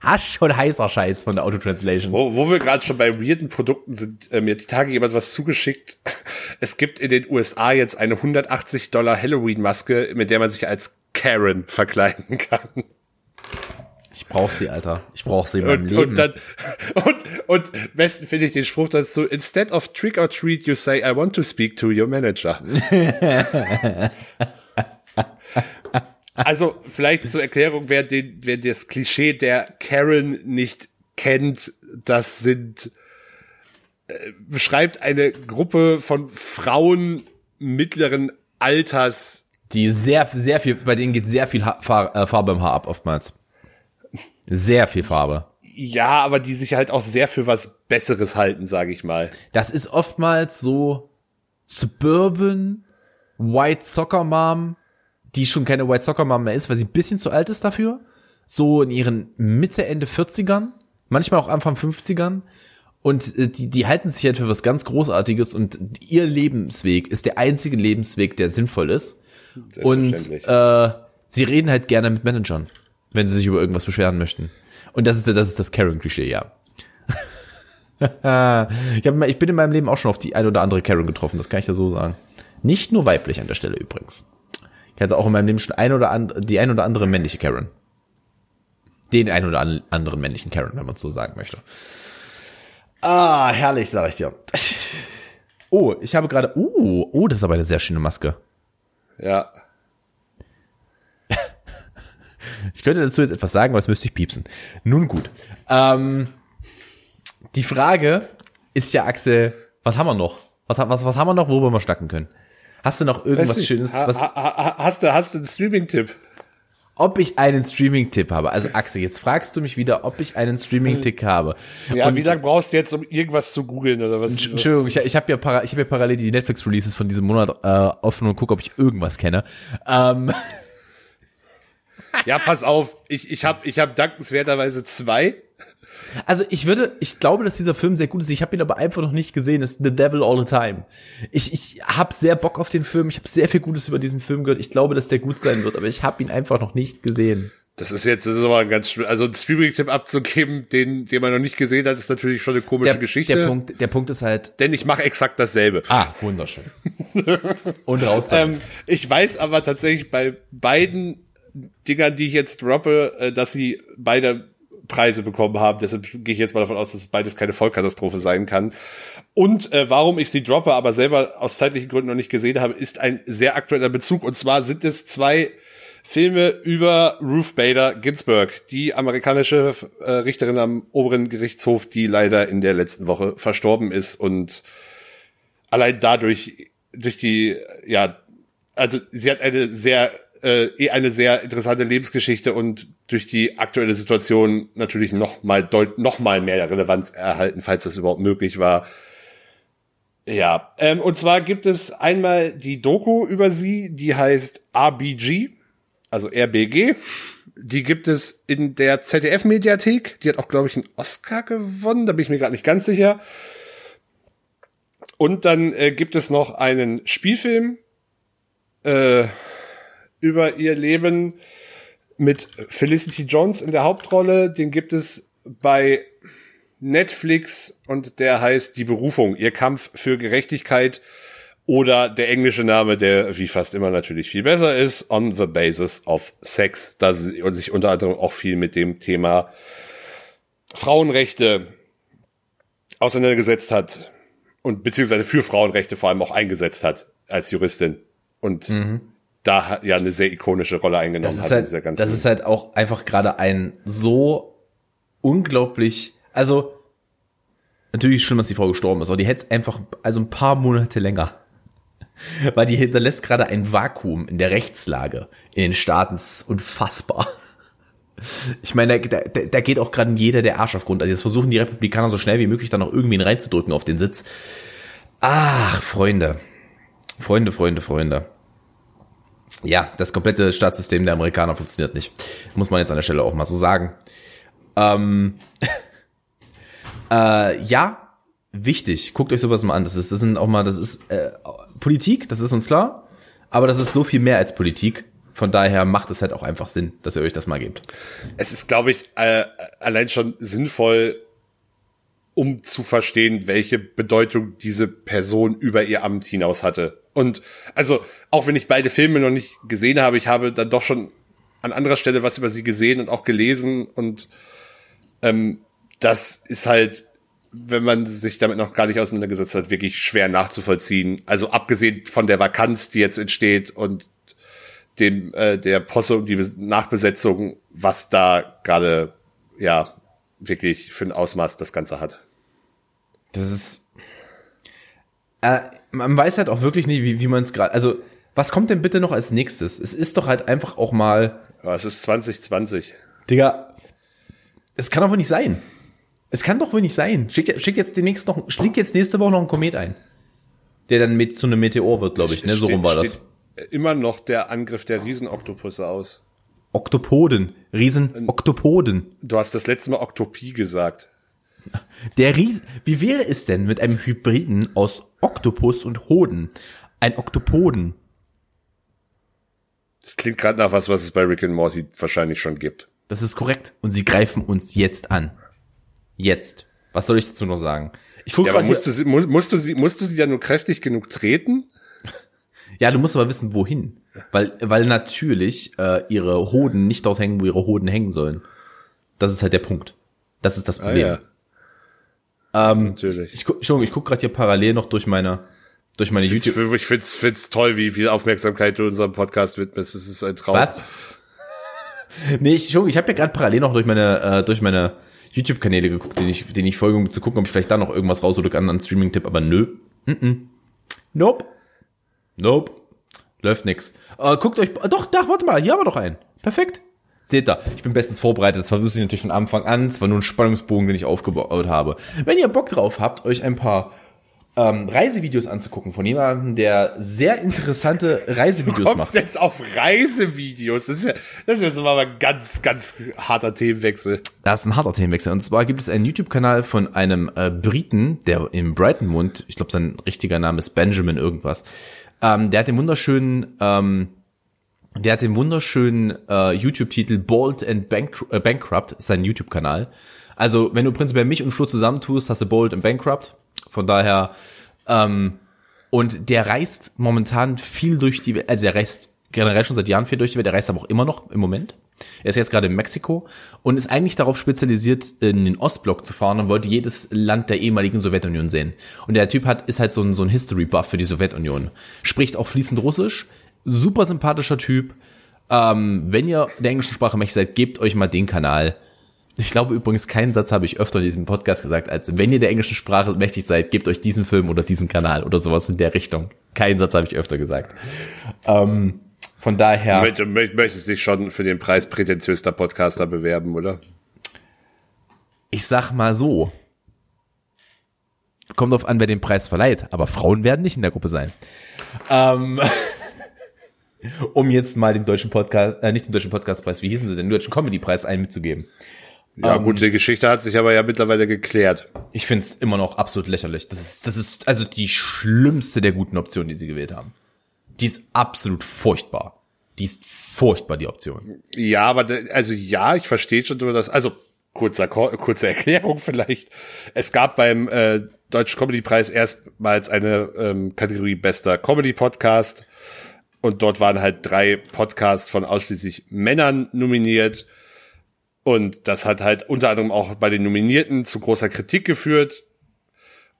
[0.03, 2.11] hast schon heißer Scheiß von der Autotranslation.
[2.11, 5.13] Wo, wo wir gerade schon bei weirden Produkten sind, äh, mir hat die Tage jemand
[5.13, 5.97] was zugeschickt.
[6.59, 10.99] Es gibt in den USA jetzt eine 180 Dollar Halloween-Maske, mit der man sich als
[11.13, 12.83] Karen verkleiden kann.
[14.15, 15.01] Ich brauch sie, Alter.
[15.15, 16.09] Ich brauch sie in meinem Und, Leben.
[16.09, 16.33] und dann,
[16.93, 20.99] und, und besten finde ich den Spruch dazu, instead of trick or treat, you say,
[20.99, 22.61] I want to speak to your manager.
[26.35, 31.73] also, vielleicht zur Erklärung, wer den, wer das Klischee der Karen nicht kennt,
[32.05, 32.91] das sind,
[34.07, 37.23] äh, beschreibt eine Gruppe von Frauen
[37.59, 42.53] mittleren Alters, die sehr, sehr viel, bei denen geht sehr viel ha Far äh, Farbe
[42.53, 43.33] im Haar ab, oftmals.
[44.49, 45.47] Sehr viel Farbe.
[45.61, 49.31] ja, aber die sich halt auch sehr für was Besseres halten, sage ich mal.
[49.51, 51.09] Das ist oftmals so
[51.65, 52.85] Suburban
[53.37, 54.75] White Soccer Mom,
[55.35, 57.63] die schon keine White Soccer Mom mehr ist, weil sie ein bisschen zu alt ist
[57.63, 57.99] dafür.
[58.45, 60.67] So in ihren Mitte, Ende 40ern,
[61.09, 62.41] manchmal auch Anfang 50ern.
[63.01, 65.77] Und äh, die, die halten sich halt für was ganz Großartiges und
[66.07, 69.21] ihr Lebensweg ist der einzige Lebensweg, der sinnvoll ist.
[69.81, 70.89] Und äh,
[71.29, 72.67] sie reden halt gerne mit Managern,
[73.11, 74.51] wenn sie sich über irgendwas beschweren möchten.
[74.93, 76.51] Und das ist das ist das Karen-Klischee, ja.
[77.99, 81.07] ich, hab, ich bin in meinem Leben auch schon auf die ein oder andere Karen
[81.07, 82.15] getroffen, das kann ich dir so sagen.
[82.61, 84.23] Nicht nur weiblich an der Stelle übrigens.
[84.95, 87.37] Ich hatte auch in meinem Leben schon ein oder and, die ein oder andere männliche
[87.37, 87.69] Karen.
[89.11, 91.57] den einen oder anderen männlichen Karen, wenn man so sagen möchte.
[93.01, 94.33] Ah, herrlich, sag ich dir.
[95.75, 98.35] Oh, ich habe gerade, oh, oh, das ist aber eine sehr schöne Maske.
[99.17, 99.51] Ja.
[102.75, 104.43] Ich könnte dazu jetzt etwas sagen, aber das müsste ich piepsen.
[104.83, 105.29] Nun gut.
[105.69, 106.27] Ähm,
[107.55, 108.29] die Frage
[108.75, 110.37] ist ja, Axel, was haben wir noch?
[110.67, 112.27] Was, was, was haben wir noch, worüber wir schnacken können?
[112.83, 113.93] Hast du noch irgendwas Weiß Schönes?
[113.93, 116.15] Ha, Was, ha, ha, hast du, hast du einen Streaming-Tipp?
[116.95, 118.51] ob ich einen Streaming-Tipp habe?
[118.51, 121.55] Also Axel, jetzt fragst du mich wieder, ob ich einen Streaming-Tipp habe.
[121.91, 124.33] Ja, Und- wie lange brauchst du jetzt, um irgendwas zu googeln oder was?
[124.33, 127.25] Entsch- Entschuldigung, ich, ich habe ja, para, ich hab ja parallel die Netflix-Releases von diesem
[127.25, 127.67] Monat äh,
[128.05, 129.43] offen und gucke, ob ich irgendwas kenne.
[129.87, 130.31] Ähm,
[132.27, 135.35] Ja, pass auf, ich, ich habe ich hab dankenswerterweise zwei.
[136.25, 138.29] Also ich würde, ich glaube, dass dieser Film sehr gut ist.
[138.29, 139.61] Ich habe ihn aber einfach noch nicht gesehen.
[139.61, 140.85] Das ist The Devil All the Time.
[141.31, 143.09] Ich, ich habe sehr Bock auf den Film.
[143.09, 144.59] Ich habe sehr viel Gutes über diesen Film gehört.
[144.59, 147.51] Ich glaube, dass der gut sein wird, aber ich habe ihn einfach noch nicht gesehen.
[147.75, 151.31] Das ist jetzt, das ist aber ein ganz, also ein Streaming-Tipp abzugeben, den, den man
[151.31, 153.33] noch nicht gesehen hat, ist natürlich schon eine komische Der, Geschichte.
[153.33, 154.59] der Punkt, der Punkt ist halt.
[154.59, 155.81] Denn ich mache exakt dasselbe.
[155.87, 156.65] Ah, wunderschön.
[157.85, 158.27] und raus.
[158.29, 161.25] Ähm, ich weiß aber tatsächlich bei beiden
[161.87, 164.52] Dingern, die ich jetzt droppe, äh, dass sie beide
[164.87, 165.79] Preise bekommen haben.
[165.79, 168.73] Deshalb gehe ich jetzt mal davon aus, dass es beides keine Vollkatastrophe sein kann.
[169.33, 172.73] Und äh, warum ich sie droppe, aber selber aus zeitlichen Gründen noch nicht gesehen habe,
[172.73, 174.23] ist ein sehr aktueller Bezug.
[174.23, 175.51] Und zwar sind es zwei
[176.03, 182.59] Filme über Ruth Bader Ginsburg, die amerikanische äh, Richterin am oberen Gerichtshof, die leider in
[182.59, 184.63] der letzten Woche verstorben ist und
[185.69, 187.55] allein dadurch durch die
[187.87, 188.17] ja
[188.75, 190.11] also sie hat eine sehr
[190.43, 195.97] äh, eh eine sehr interessante Lebensgeschichte und durch die aktuelle Situation natürlich noch mal deut
[195.97, 198.87] noch mal mehr Relevanz erhalten, falls das überhaupt möglich war.
[200.27, 205.49] Ja, ähm, und zwar gibt es einmal die Doku über sie, die heißt RBG,
[206.09, 206.95] also RBG.
[207.55, 210.19] Die gibt es in der ZDF-Mediathek.
[210.21, 212.05] Die hat auch, glaube ich, einen Oscar gewonnen.
[212.05, 213.19] Da bin ich mir gerade nicht ganz sicher.
[215.17, 217.77] Und dann äh, gibt es noch einen Spielfilm
[218.83, 219.25] äh,
[220.23, 221.33] über ihr Leben
[222.17, 224.49] mit Felicity Jones in der Hauptrolle.
[224.49, 226.05] Den gibt es bei
[226.79, 231.01] Netflix und der heißt Die Berufung, ihr Kampf für Gerechtigkeit
[231.65, 236.03] oder der englische Name, der wie fast immer natürlich viel besser ist, On the Basis
[236.05, 239.51] of Sex, da sie sich unter anderem auch viel mit dem Thema
[240.73, 241.67] Frauenrechte
[242.99, 244.13] auseinandergesetzt hat
[244.61, 247.97] und beziehungsweise für Frauenrechte vor allem auch eingesetzt hat als Juristin.
[248.39, 248.69] Und
[249.43, 251.35] da hat ja eine sehr ikonische Rolle eingenommen.
[251.35, 254.55] Das hat ist in dieser halt, ganzen das ist halt auch einfach gerade ein so
[255.21, 256.75] unglaublich, also
[257.91, 260.99] natürlich schlimm, dass die Frau gestorben ist, aber die hätte einfach, also ein paar Monate
[260.99, 261.33] länger.
[262.55, 266.15] Weil die hinterlässt gerade ein Vakuum in der Rechtslage in den Staaten.
[266.15, 267.27] Das ist unfassbar.
[268.61, 271.01] Ich meine, da, da, da geht auch gerade jeder der Arsch auf Grund.
[271.01, 273.97] Also jetzt versuchen die Republikaner so schnell wie möglich dann noch irgendwen reinzudrücken auf den
[273.97, 274.23] Sitz.
[275.19, 276.39] Ach, Freunde.
[277.19, 278.27] Freunde, Freunde, Freunde.
[279.61, 282.11] Ja, das komplette Staatssystem der Amerikaner funktioniert nicht.
[282.55, 283.93] Muss man jetzt an der Stelle auch mal so sagen.
[284.75, 285.35] Ähm,
[287.11, 288.09] äh, ja,
[288.51, 289.13] wichtig.
[289.13, 289.83] Guckt euch sowas mal an.
[289.83, 291.31] Das ist, das sind auch mal, das ist äh,
[291.79, 293.07] Politik, das ist uns klar.
[293.49, 295.05] Aber das ist so viel mehr als Politik.
[295.33, 297.81] Von daher macht es halt auch einfach Sinn, dass ihr euch das mal gebt.
[298.37, 299.45] es ist, glaube ich, äh,
[299.79, 301.19] allein schon sinnvoll,
[302.35, 307.01] um zu verstehen, welche Bedeutung diese Person über ihr Amt hinaus hatte.
[307.13, 307.41] Und
[307.75, 311.11] also, auch wenn ich beide Filme noch nicht gesehen habe, ich habe dann doch schon
[311.61, 313.85] an anderer Stelle was über sie gesehen und auch gelesen.
[313.85, 314.27] Und
[315.21, 315.59] ähm,
[315.99, 317.05] das ist halt,
[317.51, 321.21] wenn man sich damit noch gar nicht auseinandergesetzt hat, wirklich schwer nachzuvollziehen.
[321.27, 324.09] Also abgesehen von der Vakanz, die jetzt entsteht und
[324.99, 329.13] dem äh, der Posse und die Bes- Nachbesetzung, was da gerade
[329.59, 329.93] ja
[330.47, 332.21] wirklich für ein Ausmaß das Ganze hat.
[333.31, 333.87] Das ist.
[335.41, 335.59] Äh,
[335.91, 337.73] man weiß halt auch wirklich nicht, wie, wie man es gerade.
[337.73, 337.95] Also,
[338.35, 339.79] was kommt denn bitte noch als nächstes?
[339.79, 341.41] Es ist doch halt einfach auch mal.
[341.61, 342.93] Aber es ist 2020.
[343.29, 343.75] Digga,
[344.75, 345.61] es kann doch wohl nicht sein.
[346.29, 347.29] Es kann doch wohl nicht sein.
[347.29, 349.95] Schickt, schickt jetzt demnächst noch, schlägt jetzt nächste Woche noch ein Komet ein.
[350.89, 352.55] Der dann mit zu einem Meteor wird, glaube ich, ne?
[352.55, 353.21] So rum war das.
[353.69, 356.23] Immer noch der Angriff der Riesenoktopusse aus.
[356.73, 357.53] Oktopoden.
[357.71, 359.15] Riesen Oktopoden.
[359.21, 361.09] Du hast das letzte Mal Oktopie gesagt.
[362.17, 366.49] Der Ries Wie wäre es denn mit einem Hybriden aus Oktopus und Hoden?
[366.99, 367.95] Ein Oktopoden.
[370.01, 372.89] Das klingt gerade nach was, was es bei Rick and Morty wahrscheinlich schon gibt.
[373.07, 373.73] Das ist korrekt.
[373.81, 375.31] Und sie greifen uns jetzt an.
[376.17, 376.67] Jetzt.
[376.91, 377.91] Was soll ich dazu noch sagen?
[378.25, 380.81] Ich gucke Ja, aber musste hier- sie, mu- musste sie, musste sie ja nur kräftig
[380.81, 381.69] genug treten?
[382.79, 383.97] Ja, du musst aber wissen, wohin.
[384.31, 388.41] Weil, weil natürlich äh, ihre Hoden nicht dort hängen, wo ihre Hoden hängen sollen.
[389.19, 389.95] Das ist halt der Punkt.
[390.41, 391.07] Das ist das Ah, Problem.
[391.07, 392.71] ja.
[392.71, 393.33] ähm, Natürlich.
[393.33, 395.39] Ich, guck- Entschuldigung, ich gucke gerade hier parallel noch durch meine,
[395.97, 396.55] durch meine YouTube.
[396.55, 396.73] YouTube.
[396.75, 399.95] Ich find's, find's toll, wie viel Aufmerksamkeit du unserem Podcast widmest.
[399.95, 400.55] Das ist ein Traum.
[400.55, 400.81] Was?
[402.39, 404.93] nee, ich, Entschuldigung, ich habe ja gerade parallel noch durch meine, äh, durch meine
[405.31, 407.89] YouTube-Kanäle geguckt, den ich, den ich folge, um zu gucken, ob ich vielleicht da noch
[407.89, 409.67] irgendwas raushole an an Streaming-Tipp, aber nö.
[410.05, 410.37] Mm -mm.
[411.13, 411.45] Nope.
[412.35, 412.71] Nope.
[413.41, 413.93] Läuft nix.
[414.17, 416.17] Äh, guckt euch, äh, doch, da, warte mal, hier haben wir doch einen.
[416.41, 416.81] Perfekt.
[417.25, 418.61] Seht ihr, ich bin bestens vorbereitet.
[418.61, 419.87] Das wusste ich natürlich von Anfang an.
[419.87, 421.95] Es war nur ein Spannungsbogen, den ich aufgebaut habe.
[422.25, 423.91] Wenn ihr Bock drauf habt, euch ein paar
[424.55, 428.97] ähm, Reisevideos anzugucken von jemandem, der sehr interessante Reisevideos macht.
[428.97, 430.85] kommst jetzt auf Reisevideos.
[430.85, 431.13] Das ist ja,
[431.45, 434.21] das ist jetzt mal ein ganz, ganz harter Themenwechsel.
[434.43, 435.31] Das ist ein harter Themenwechsel.
[435.31, 439.45] Und zwar gibt es einen YouTube-Kanal von einem äh, Briten, der in Brighton wohnt.
[439.47, 441.63] Ich glaube, sein richtiger Name ist Benjamin irgendwas.
[442.23, 444.07] Ähm, der hat den wunderschönen, ähm,
[444.97, 449.89] der hat den wunderschönen äh, YouTube-Titel Bold and Bank äh, Bankrupt, sein YouTube-Kanal.
[450.37, 453.35] Also, wenn du prinzipiell mich und Flo zusammentust, hast du Bold and Bankrupt.
[453.69, 454.31] Von daher,
[454.87, 455.33] ähm,
[455.89, 460.05] und der reist momentan viel durch die Welt, also er reist generell schon seit Jahren
[460.05, 461.75] viel durch die Welt, der reist aber auch immer noch im Moment.
[462.23, 463.27] Er ist jetzt gerade in Mexiko
[463.61, 467.59] und ist eigentlich darauf spezialisiert, in den Ostblock zu fahren und wollte jedes Land der
[467.59, 468.73] ehemaligen Sowjetunion sehen.
[469.07, 471.71] Und der Typ hat, ist halt so ein, so ein History-Buff für die Sowjetunion.
[472.01, 473.27] Spricht auch fließend Russisch,
[473.65, 474.93] super sympathischer Typ.
[475.49, 478.75] Ähm, wenn ihr der englischen Sprache mächtig seid, gebt euch mal den Kanal.
[479.37, 482.39] Ich glaube übrigens, keinen Satz habe ich öfter in diesem Podcast gesagt, als wenn ihr
[482.39, 485.77] der englischen Sprache mächtig seid, gebt euch diesen Film oder diesen Kanal oder sowas in
[485.77, 486.29] der Richtung.
[486.53, 487.73] Keinen Satz habe ich öfter gesagt.
[488.45, 488.99] Ähm,
[489.43, 490.01] von daher.
[490.11, 493.79] Du mö- möchtest dich schon für den Preis prätentiöster Podcaster bewerben, oder?
[495.51, 496.51] ich sag mal so.
[498.55, 501.31] Kommt drauf an, wer den Preis verleiht, aber Frauen werden nicht in der Gruppe sein.
[502.09, 502.59] Ähm,
[504.33, 507.27] um jetzt mal dem deutschen Podcast, äh, nicht dem deutschen Podcastpreis, wie hießen sie denn,
[507.27, 508.65] den deutschen Comedypreis einen mitzugeben.
[509.35, 511.87] Ja, gut, die Geschichte hat sich aber ja mittlerweile geklärt.
[512.11, 513.67] Ich find's immer noch absolut lächerlich.
[513.67, 517.13] Das ist, das ist also die schlimmste der guten Optionen, die sie gewählt haben.
[517.79, 519.41] Die ist absolut furchtbar.
[519.79, 521.41] Die ist furchtbar, die Option.
[521.55, 523.89] Ja, aber also ja, ich verstehe schon nur das.
[523.89, 524.11] Also
[524.53, 526.49] kurzer kurze Erklärung vielleicht.
[526.93, 532.65] Es gab beim äh, Deutschen Comedy Preis erstmals eine ähm, Kategorie bester Comedy Podcast
[533.41, 537.45] und dort waren halt drei Podcasts von ausschließlich Männern nominiert
[538.43, 542.43] und das hat halt unter anderem auch bei den Nominierten zu großer Kritik geführt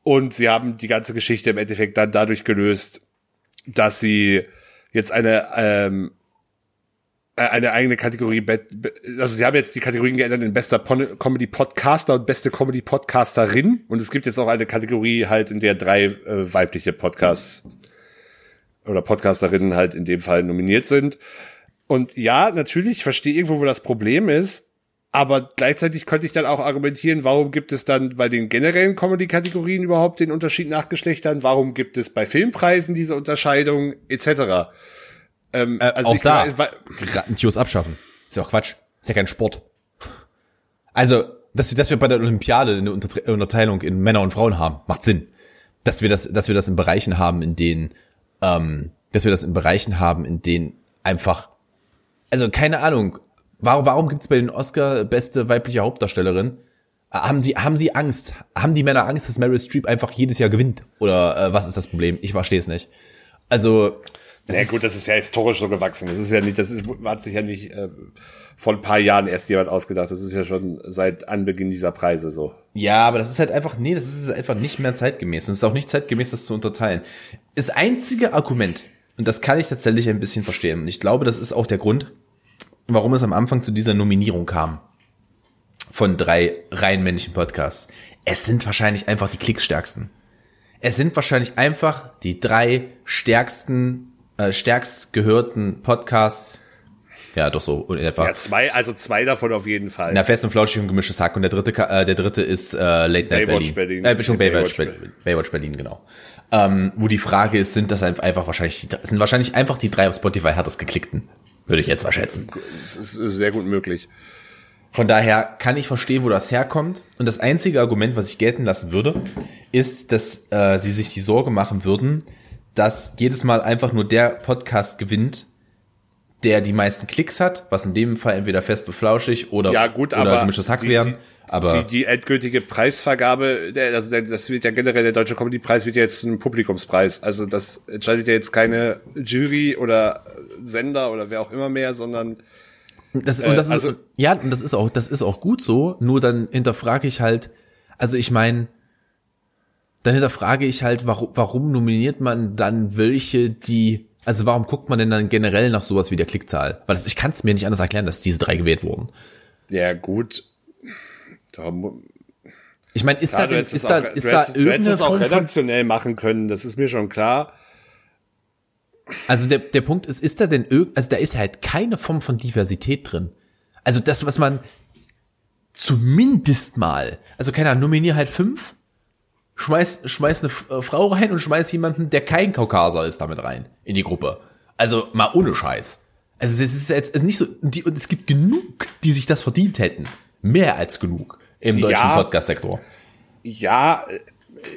[0.04, 3.08] und sie haben die ganze Geschichte im Endeffekt dann dadurch gelöst,
[3.66, 4.44] dass sie
[4.92, 6.12] jetzt eine ähm,
[7.36, 8.46] äh, eine eigene Kategorie,
[9.20, 13.86] also sie haben jetzt die Kategorien geändert in bester Comedy Podcaster und beste Comedy Podcasterin
[13.88, 17.68] und es gibt jetzt auch eine Kategorie halt, in der drei äh, weibliche Podcasts
[18.86, 21.18] oder Podcasterinnen halt in dem Fall nominiert sind.
[21.88, 24.70] Und ja, natürlich, ich verstehe irgendwo, wo das Problem ist,
[25.16, 29.84] aber gleichzeitig könnte ich dann auch argumentieren, warum gibt es dann bei den generellen Comedy-Kategorien
[29.84, 31.44] überhaupt den Unterschied nach Geschlechtern?
[31.44, 34.72] Warum gibt es bei Filmpreisen diese Unterscheidung etc.?
[35.54, 36.48] Ähm, Äh, auch ich da,
[36.98, 37.96] Grandios abschaffen.
[38.28, 38.74] Ist ja auch Quatsch.
[39.02, 39.62] Ist ja kein Sport.
[40.94, 44.58] Also, dass wir, dass wir bei der Olympiade eine Untertre- Unterteilung in Männer und Frauen
[44.58, 45.28] haben, macht Sinn.
[45.84, 47.94] Dass wir das, dass wir das in Bereichen haben, in denen,
[48.42, 51.50] ähm, dass wir das in Bereichen haben, in denen einfach,
[52.32, 53.20] also keine Ahnung,
[53.64, 56.58] warum, warum gibt's bei den Oscar beste weibliche Hauptdarstellerin?
[57.12, 58.34] Äh, Haben sie, haben sie Angst?
[58.56, 60.84] Haben die Männer Angst, dass Meryl Streep einfach jedes Jahr gewinnt?
[61.00, 62.18] Oder äh, was ist das Problem?
[62.22, 62.90] Ich verstehe es nicht.
[63.50, 64.02] Also,
[64.48, 66.08] es Ja gut, das ist ja historisch so gewachsen.
[66.08, 67.90] Das ist ja nicht, das ist, hat sich ja nicht äh,
[68.58, 70.12] vor ein paar Jahren erst jemand ausgedacht.
[70.12, 72.54] Das ist ja schon seit Anbeginn dieser Preise so.
[72.74, 75.48] Ja, aber das ist halt einfach, nee, das ist einfach nicht mehr zeitgemäß.
[75.48, 77.02] Und es ist auch nicht zeitgemäß, das zu unterteilen.
[77.56, 78.84] Das einzige Argument,
[79.18, 81.78] und das kann ich tatsächlich ein bisschen verstehen, und ich glaube, das ist auch der
[81.78, 82.12] Grund,
[82.88, 84.80] warum es am Anfang zu dieser Nominierung kam.
[85.92, 87.88] Von drei rein männlichen Podcasts.
[88.26, 90.10] Es sind wahrscheinlich einfach die klicksstärksten.
[90.80, 96.62] Es sind wahrscheinlich einfach die drei stärksten, äh, stärkst gehörten Podcasts.
[97.36, 98.28] Ja, doch so, in etwa.
[98.28, 100.14] Ja, zwei, also zwei davon auf jeden Fall.
[100.14, 101.36] Na, fest und flauschig und gemischtes Hack.
[101.36, 104.04] Und der dritte, äh, der dritte ist äh, Late Night Baywatch Berlin.
[104.04, 104.06] Berlin.
[104.06, 105.12] Äh, Baywatch, Baywatch Berlin.
[105.24, 106.02] Baywatch Berlin, genau.
[106.52, 110.08] Ähm, wo die Frage ist, sind das einfach wahrscheinlich, die, sind wahrscheinlich einfach die drei
[110.08, 111.30] auf Spotify härtest geklickten.
[111.66, 112.48] Würde ich jetzt mal schätzen.
[112.84, 114.10] Das ist, sehr gut möglich.
[114.92, 117.04] Von daher kann ich verstehen, wo das herkommt.
[117.18, 119.22] Und das einzige Argument, was ich gelten lassen würde,
[119.72, 122.24] ist, dass äh, sie sich die Sorge machen würden,
[122.76, 125.46] dass jedes Mal einfach nur der Podcast gewinnt,
[126.44, 129.88] der die meisten Klicks hat, was in dem Fall entweder fest und flauschig oder, Ja
[129.88, 131.16] gut, oder gemischtes Hack wären.
[131.48, 135.36] Die- Aber die, die endgültige Preisvergabe, der, also der, das wird ja generell der Deutsche
[135.36, 137.22] Comedy Preis wird ja jetzt ein Publikumspreis.
[137.24, 140.24] Also das entscheidet ja jetzt keine Jury oder
[140.64, 142.38] Sender oder wer auch immer mehr, sondern
[143.14, 145.62] Das, und das Äh, also- ist, ja, und das ist auch, das ist auch gut
[145.62, 147.50] so, nur dann hinterfrage ich halt,
[147.98, 148.68] also ich meine,
[150.04, 155.00] dann hinterfrage ich halt, warum, warum nominiert man dann welche, die, also warum guckt man
[155.00, 156.82] denn dann generell nach sowas wie der Klickzahl?
[156.88, 159.10] Weil das, ich kann es mir nicht anders erklären, dass diese drei gewählt wurden.
[159.70, 160.44] Ja, gut.
[161.54, 162.02] Da, mu-
[162.94, 165.20] Ich meine, ist klar, da, denn, ist da, auch, ist da hättest, irgendeine es auch
[165.20, 167.54] redaktionell machen können, das ist mir schon klar.
[169.28, 172.22] also der, der Punkt ist, ist da denn irgend, also da ist halt keine Form
[172.22, 173.32] von Diversität drin.
[173.84, 174.60] Also das, was man
[175.74, 178.76] zumindest mal, also keine Ahnung, nominier halt fünf,
[179.56, 183.66] schmeiß, schmeiß eine äh, Frau rein und schmeiß jemanden, der kein Kaukaser ist, damit rein
[183.84, 184.40] in die Gruppe.
[184.78, 186.00] Also mal ohne Scheiß.
[186.40, 189.80] Also es ist jetzt nicht so, die, und es gibt genug, die sich das verdient
[189.80, 190.06] hätten.
[190.42, 192.16] Mehr als genug im deutschen Ja.
[192.16, 192.82] Podcast-Sektor.
[193.44, 194.06] Ja,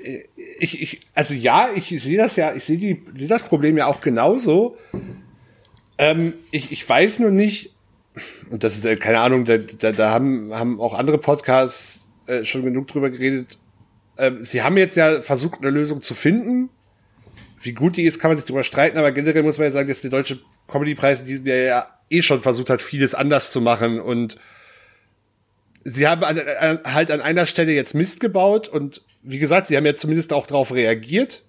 [0.04, 0.22] äh,
[0.58, 4.00] ich, ich, also ja, ich sehe das ja, ich sehe sehe das Problem ja auch
[4.00, 4.76] genauso.
[5.98, 7.74] Ähm, ich, ich weiß nur nicht,
[8.50, 12.44] und das ist äh, keine Ahnung, da, da, da haben, haben auch andere Podcasts äh,
[12.44, 13.58] schon genug drüber geredet.
[14.18, 16.70] Ähm, sie haben jetzt ja versucht, eine Lösung zu finden.
[17.62, 19.88] Wie gut die ist, kann man sich drüber streiten, aber generell muss man ja sagen,
[19.88, 23.60] dass der deutsche Comedypreis in diesem Jahr ja eh schon versucht hat, vieles anders zu
[23.60, 24.38] machen und
[25.86, 29.76] sie haben an, an, halt an einer Stelle jetzt Mist gebaut und wie gesagt, sie
[29.76, 31.44] haben ja zumindest auch darauf reagiert.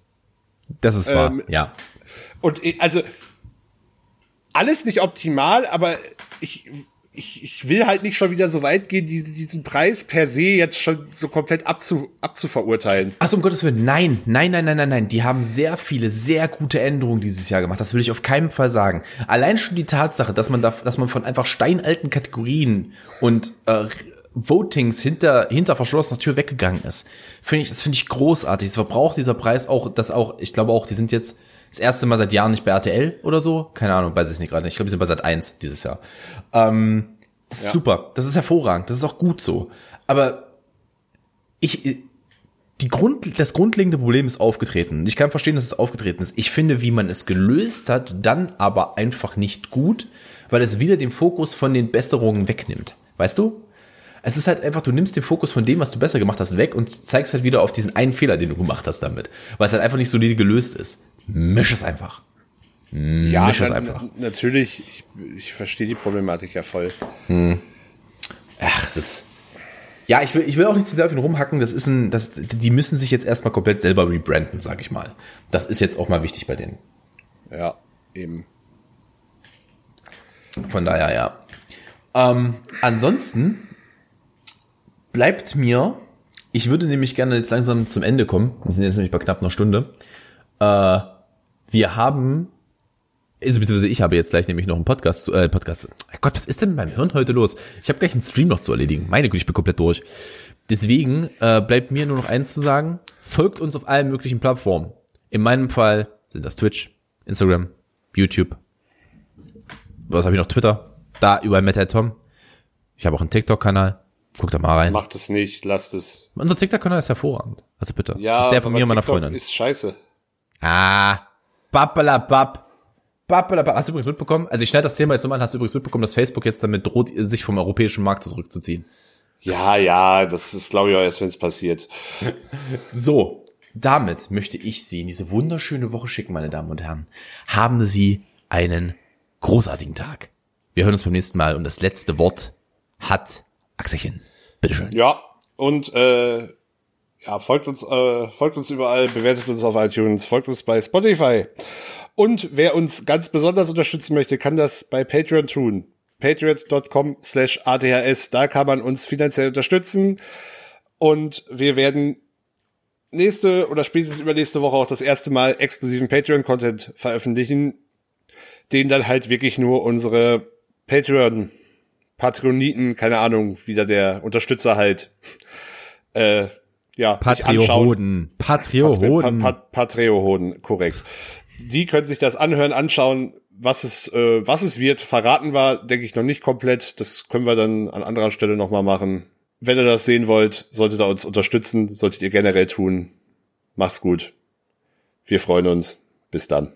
[0.80, 1.72] Das ist wahr, Ähm, ja.
[2.40, 3.02] Und eh, also
[4.52, 5.96] alles nicht optimal, aber
[6.40, 6.64] ich,
[7.12, 10.42] ich, ich will halt nicht schon wieder so weit gehen, die, diesen Preis per se
[10.42, 13.14] jetzt schon so komplett abzu, abzuverurteilen.
[13.18, 15.08] Achso, um Gottes Willen, nein, nein, nein, nein, nein, nein.
[15.08, 17.80] Die haben sehr viele, sehr gute Änderungen dieses Jahr gemacht.
[17.80, 19.02] Das will ich auf keinen Fall sagen.
[19.26, 23.86] Allein schon die Tatsache, dass man da, dass man von einfach steinalten Kategorien und äh,
[24.46, 27.06] Votings hinter, hinter verschlossener Tür weggegangen ist,
[27.42, 28.68] finde ich, das finde ich großartig.
[28.68, 31.36] Es verbraucht dieser Preis auch, das auch, ich glaube auch, die sind jetzt
[31.70, 33.70] das erste Mal seit Jahren nicht bei RTL oder so.
[33.74, 34.66] Keine Ahnung, weiß ich nicht gerade.
[34.68, 35.98] Ich glaube, die sind bei Sat 1 dieses Jahr.
[36.52, 37.10] Ähm,
[37.48, 37.72] das ist Ja.
[37.72, 38.10] super.
[38.14, 38.88] Das ist hervorragend.
[38.88, 39.70] Das ist auch gut so.
[40.06, 40.44] Aber
[41.60, 41.98] ich,
[42.80, 45.06] die Grund, das grundlegende Problem ist aufgetreten.
[45.06, 46.32] Ich kann verstehen, dass es aufgetreten ist.
[46.36, 50.08] Ich finde, wie man es gelöst hat, dann aber einfach nicht gut,
[50.50, 52.94] weil es wieder den Fokus von den Besserungen wegnimmt.
[53.16, 53.60] Weißt du?
[54.28, 56.58] Es ist halt einfach, du nimmst den Fokus von dem, was du besser gemacht hast,
[56.58, 59.30] weg und zeigst halt wieder auf diesen einen Fehler, den du gemacht hast damit.
[59.56, 60.98] Weil es halt einfach nicht solide gelöst ist.
[61.26, 62.22] Misch es einfach.
[62.92, 64.02] Ja, Misch es na- einfach.
[64.02, 65.04] na- natürlich, ich,
[65.36, 66.90] ich verstehe die Problematik ja voll.
[68.60, 69.24] Ach, es ist.
[70.06, 71.58] Ja, ich will, ich will auch nicht zu sehr auf ihn rumhacken.
[71.60, 75.14] Das ist ein, das, die müssen sich jetzt erstmal komplett selber rebranden, sag ich mal.
[75.50, 76.78] Das ist jetzt auch mal wichtig bei denen.
[77.50, 77.76] Ja,
[78.14, 78.44] eben.
[80.68, 81.38] Von daher, ja.
[82.14, 83.67] Ähm, ansonsten
[85.12, 85.96] bleibt mir,
[86.52, 88.54] ich würde nämlich gerne jetzt langsam zum Ende kommen.
[88.64, 89.94] Wir sind jetzt nämlich bei knapp einer Stunde.
[90.60, 91.00] Äh,
[91.70, 92.48] wir haben,
[93.42, 95.88] also beziehungsweise ich habe jetzt gleich nämlich noch einen Podcast, zu- äh, Podcast.
[96.20, 97.56] Gott, was ist denn mit meinem Hirn heute los?
[97.82, 99.06] Ich habe gleich einen Stream noch zu erledigen.
[99.08, 100.02] Meine Güte, ich bin komplett durch.
[100.70, 102.98] Deswegen äh, bleibt mir nur noch eins zu sagen.
[103.20, 104.92] Folgt uns auf allen möglichen Plattformen.
[105.30, 106.90] In meinem Fall sind das Twitch,
[107.26, 107.68] Instagram,
[108.14, 108.56] YouTube,
[110.08, 110.46] was habe ich noch?
[110.46, 110.94] Twitter.
[111.20, 112.12] Da überall Metal Tom.
[112.96, 114.00] Ich habe auch einen TikTok-Kanal.
[114.38, 114.92] Guckt da mal rein.
[114.92, 116.30] Macht es nicht, lasst es.
[116.34, 117.64] Unser TikTok-Kanal ist hervorragend.
[117.78, 118.14] Also bitte.
[118.18, 119.34] Ja, ist der von mir und meiner TikTok Freundin.
[119.34, 119.94] Ist scheiße.
[120.60, 121.18] ah.
[121.70, 122.66] Bappalabab.
[123.26, 123.76] Bappalabab.
[123.76, 124.48] Hast du übrigens mitbekommen?
[124.48, 125.42] Also ich schneide das Thema jetzt nochmal an.
[125.42, 128.86] Hast du übrigens mitbekommen, dass Facebook jetzt damit droht, sich vom europäischen Markt zurückzuziehen?
[129.40, 131.88] Ja, ja, das ist, glaube ich, auch erst, wenn es passiert.
[132.92, 133.44] So.
[133.74, 137.06] Damit möchte ich Sie in diese wunderschöne Woche schicken, meine Damen und Herren.
[137.46, 138.94] Haben Sie einen
[139.40, 140.30] großartigen Tag.
[140.74, 142.54] Wir hören uns beim nächsten Mal und das letzte Wort
[142.98, 143.44] hat
[143.76, 144.22] Axelchen.
[144.60, 144.90] Bitteschön.
[144.92, 145.22] Ja,
[145.56, 146.48] und äh,
[147.26, 151.46] ja, folgt uns, äh, folgt uns überall, bewertet uns auf iTunes, folgt uns bei Spotify.
[152.14, 155.86] Und wer uns ganz besonders unterstützen möchte, kann das bei Patreon tun.
[156.20, 158.30] Patreon.com slash ADHS.
[158.30, 160.18] Da kann man uns finanziell unterstützen.
[160.98, 162.16] Und wir werden
[163.10, 167.78] nächste oder spätestens übernächste Woche auch das erste Mal exklusiven Patreon-Content veröffentlichen,
[168.72, 170.50] den dann halt wirklich nur unsere
[170.86, 171.50] Patreon
[172.18, 175.12] Patroniten, keine Ahnung, wieder der Unterstützer halt,
[176.14, 176.48] äh,
[176.96, 177.16] ja.
[177.16, 178.32] Patriohoden.
[178.38, 179.38] Patriohoden.
[179.38, 181.02] Pat Pat Patreohoden, korrekt.
[181.60, 185.00] Die können sich das anhören, anschauen, was es, äh, was es wird.
[185.00, 187.00] Verraten war, denke ich, noch nicht komplett.
[187.00, 189.24] Das können wir dann an anderer Stelle nochmal machen.
[189.60, 193.10] Wenn ihr das sehen wollt, solltet ihr uns unterstützen, solltet ihr generell tun.
[193.76, 194.32] Macht's gut.
[195.24, 195.98] Wir freuen uns.
[196.30, 196.72] Bis dann.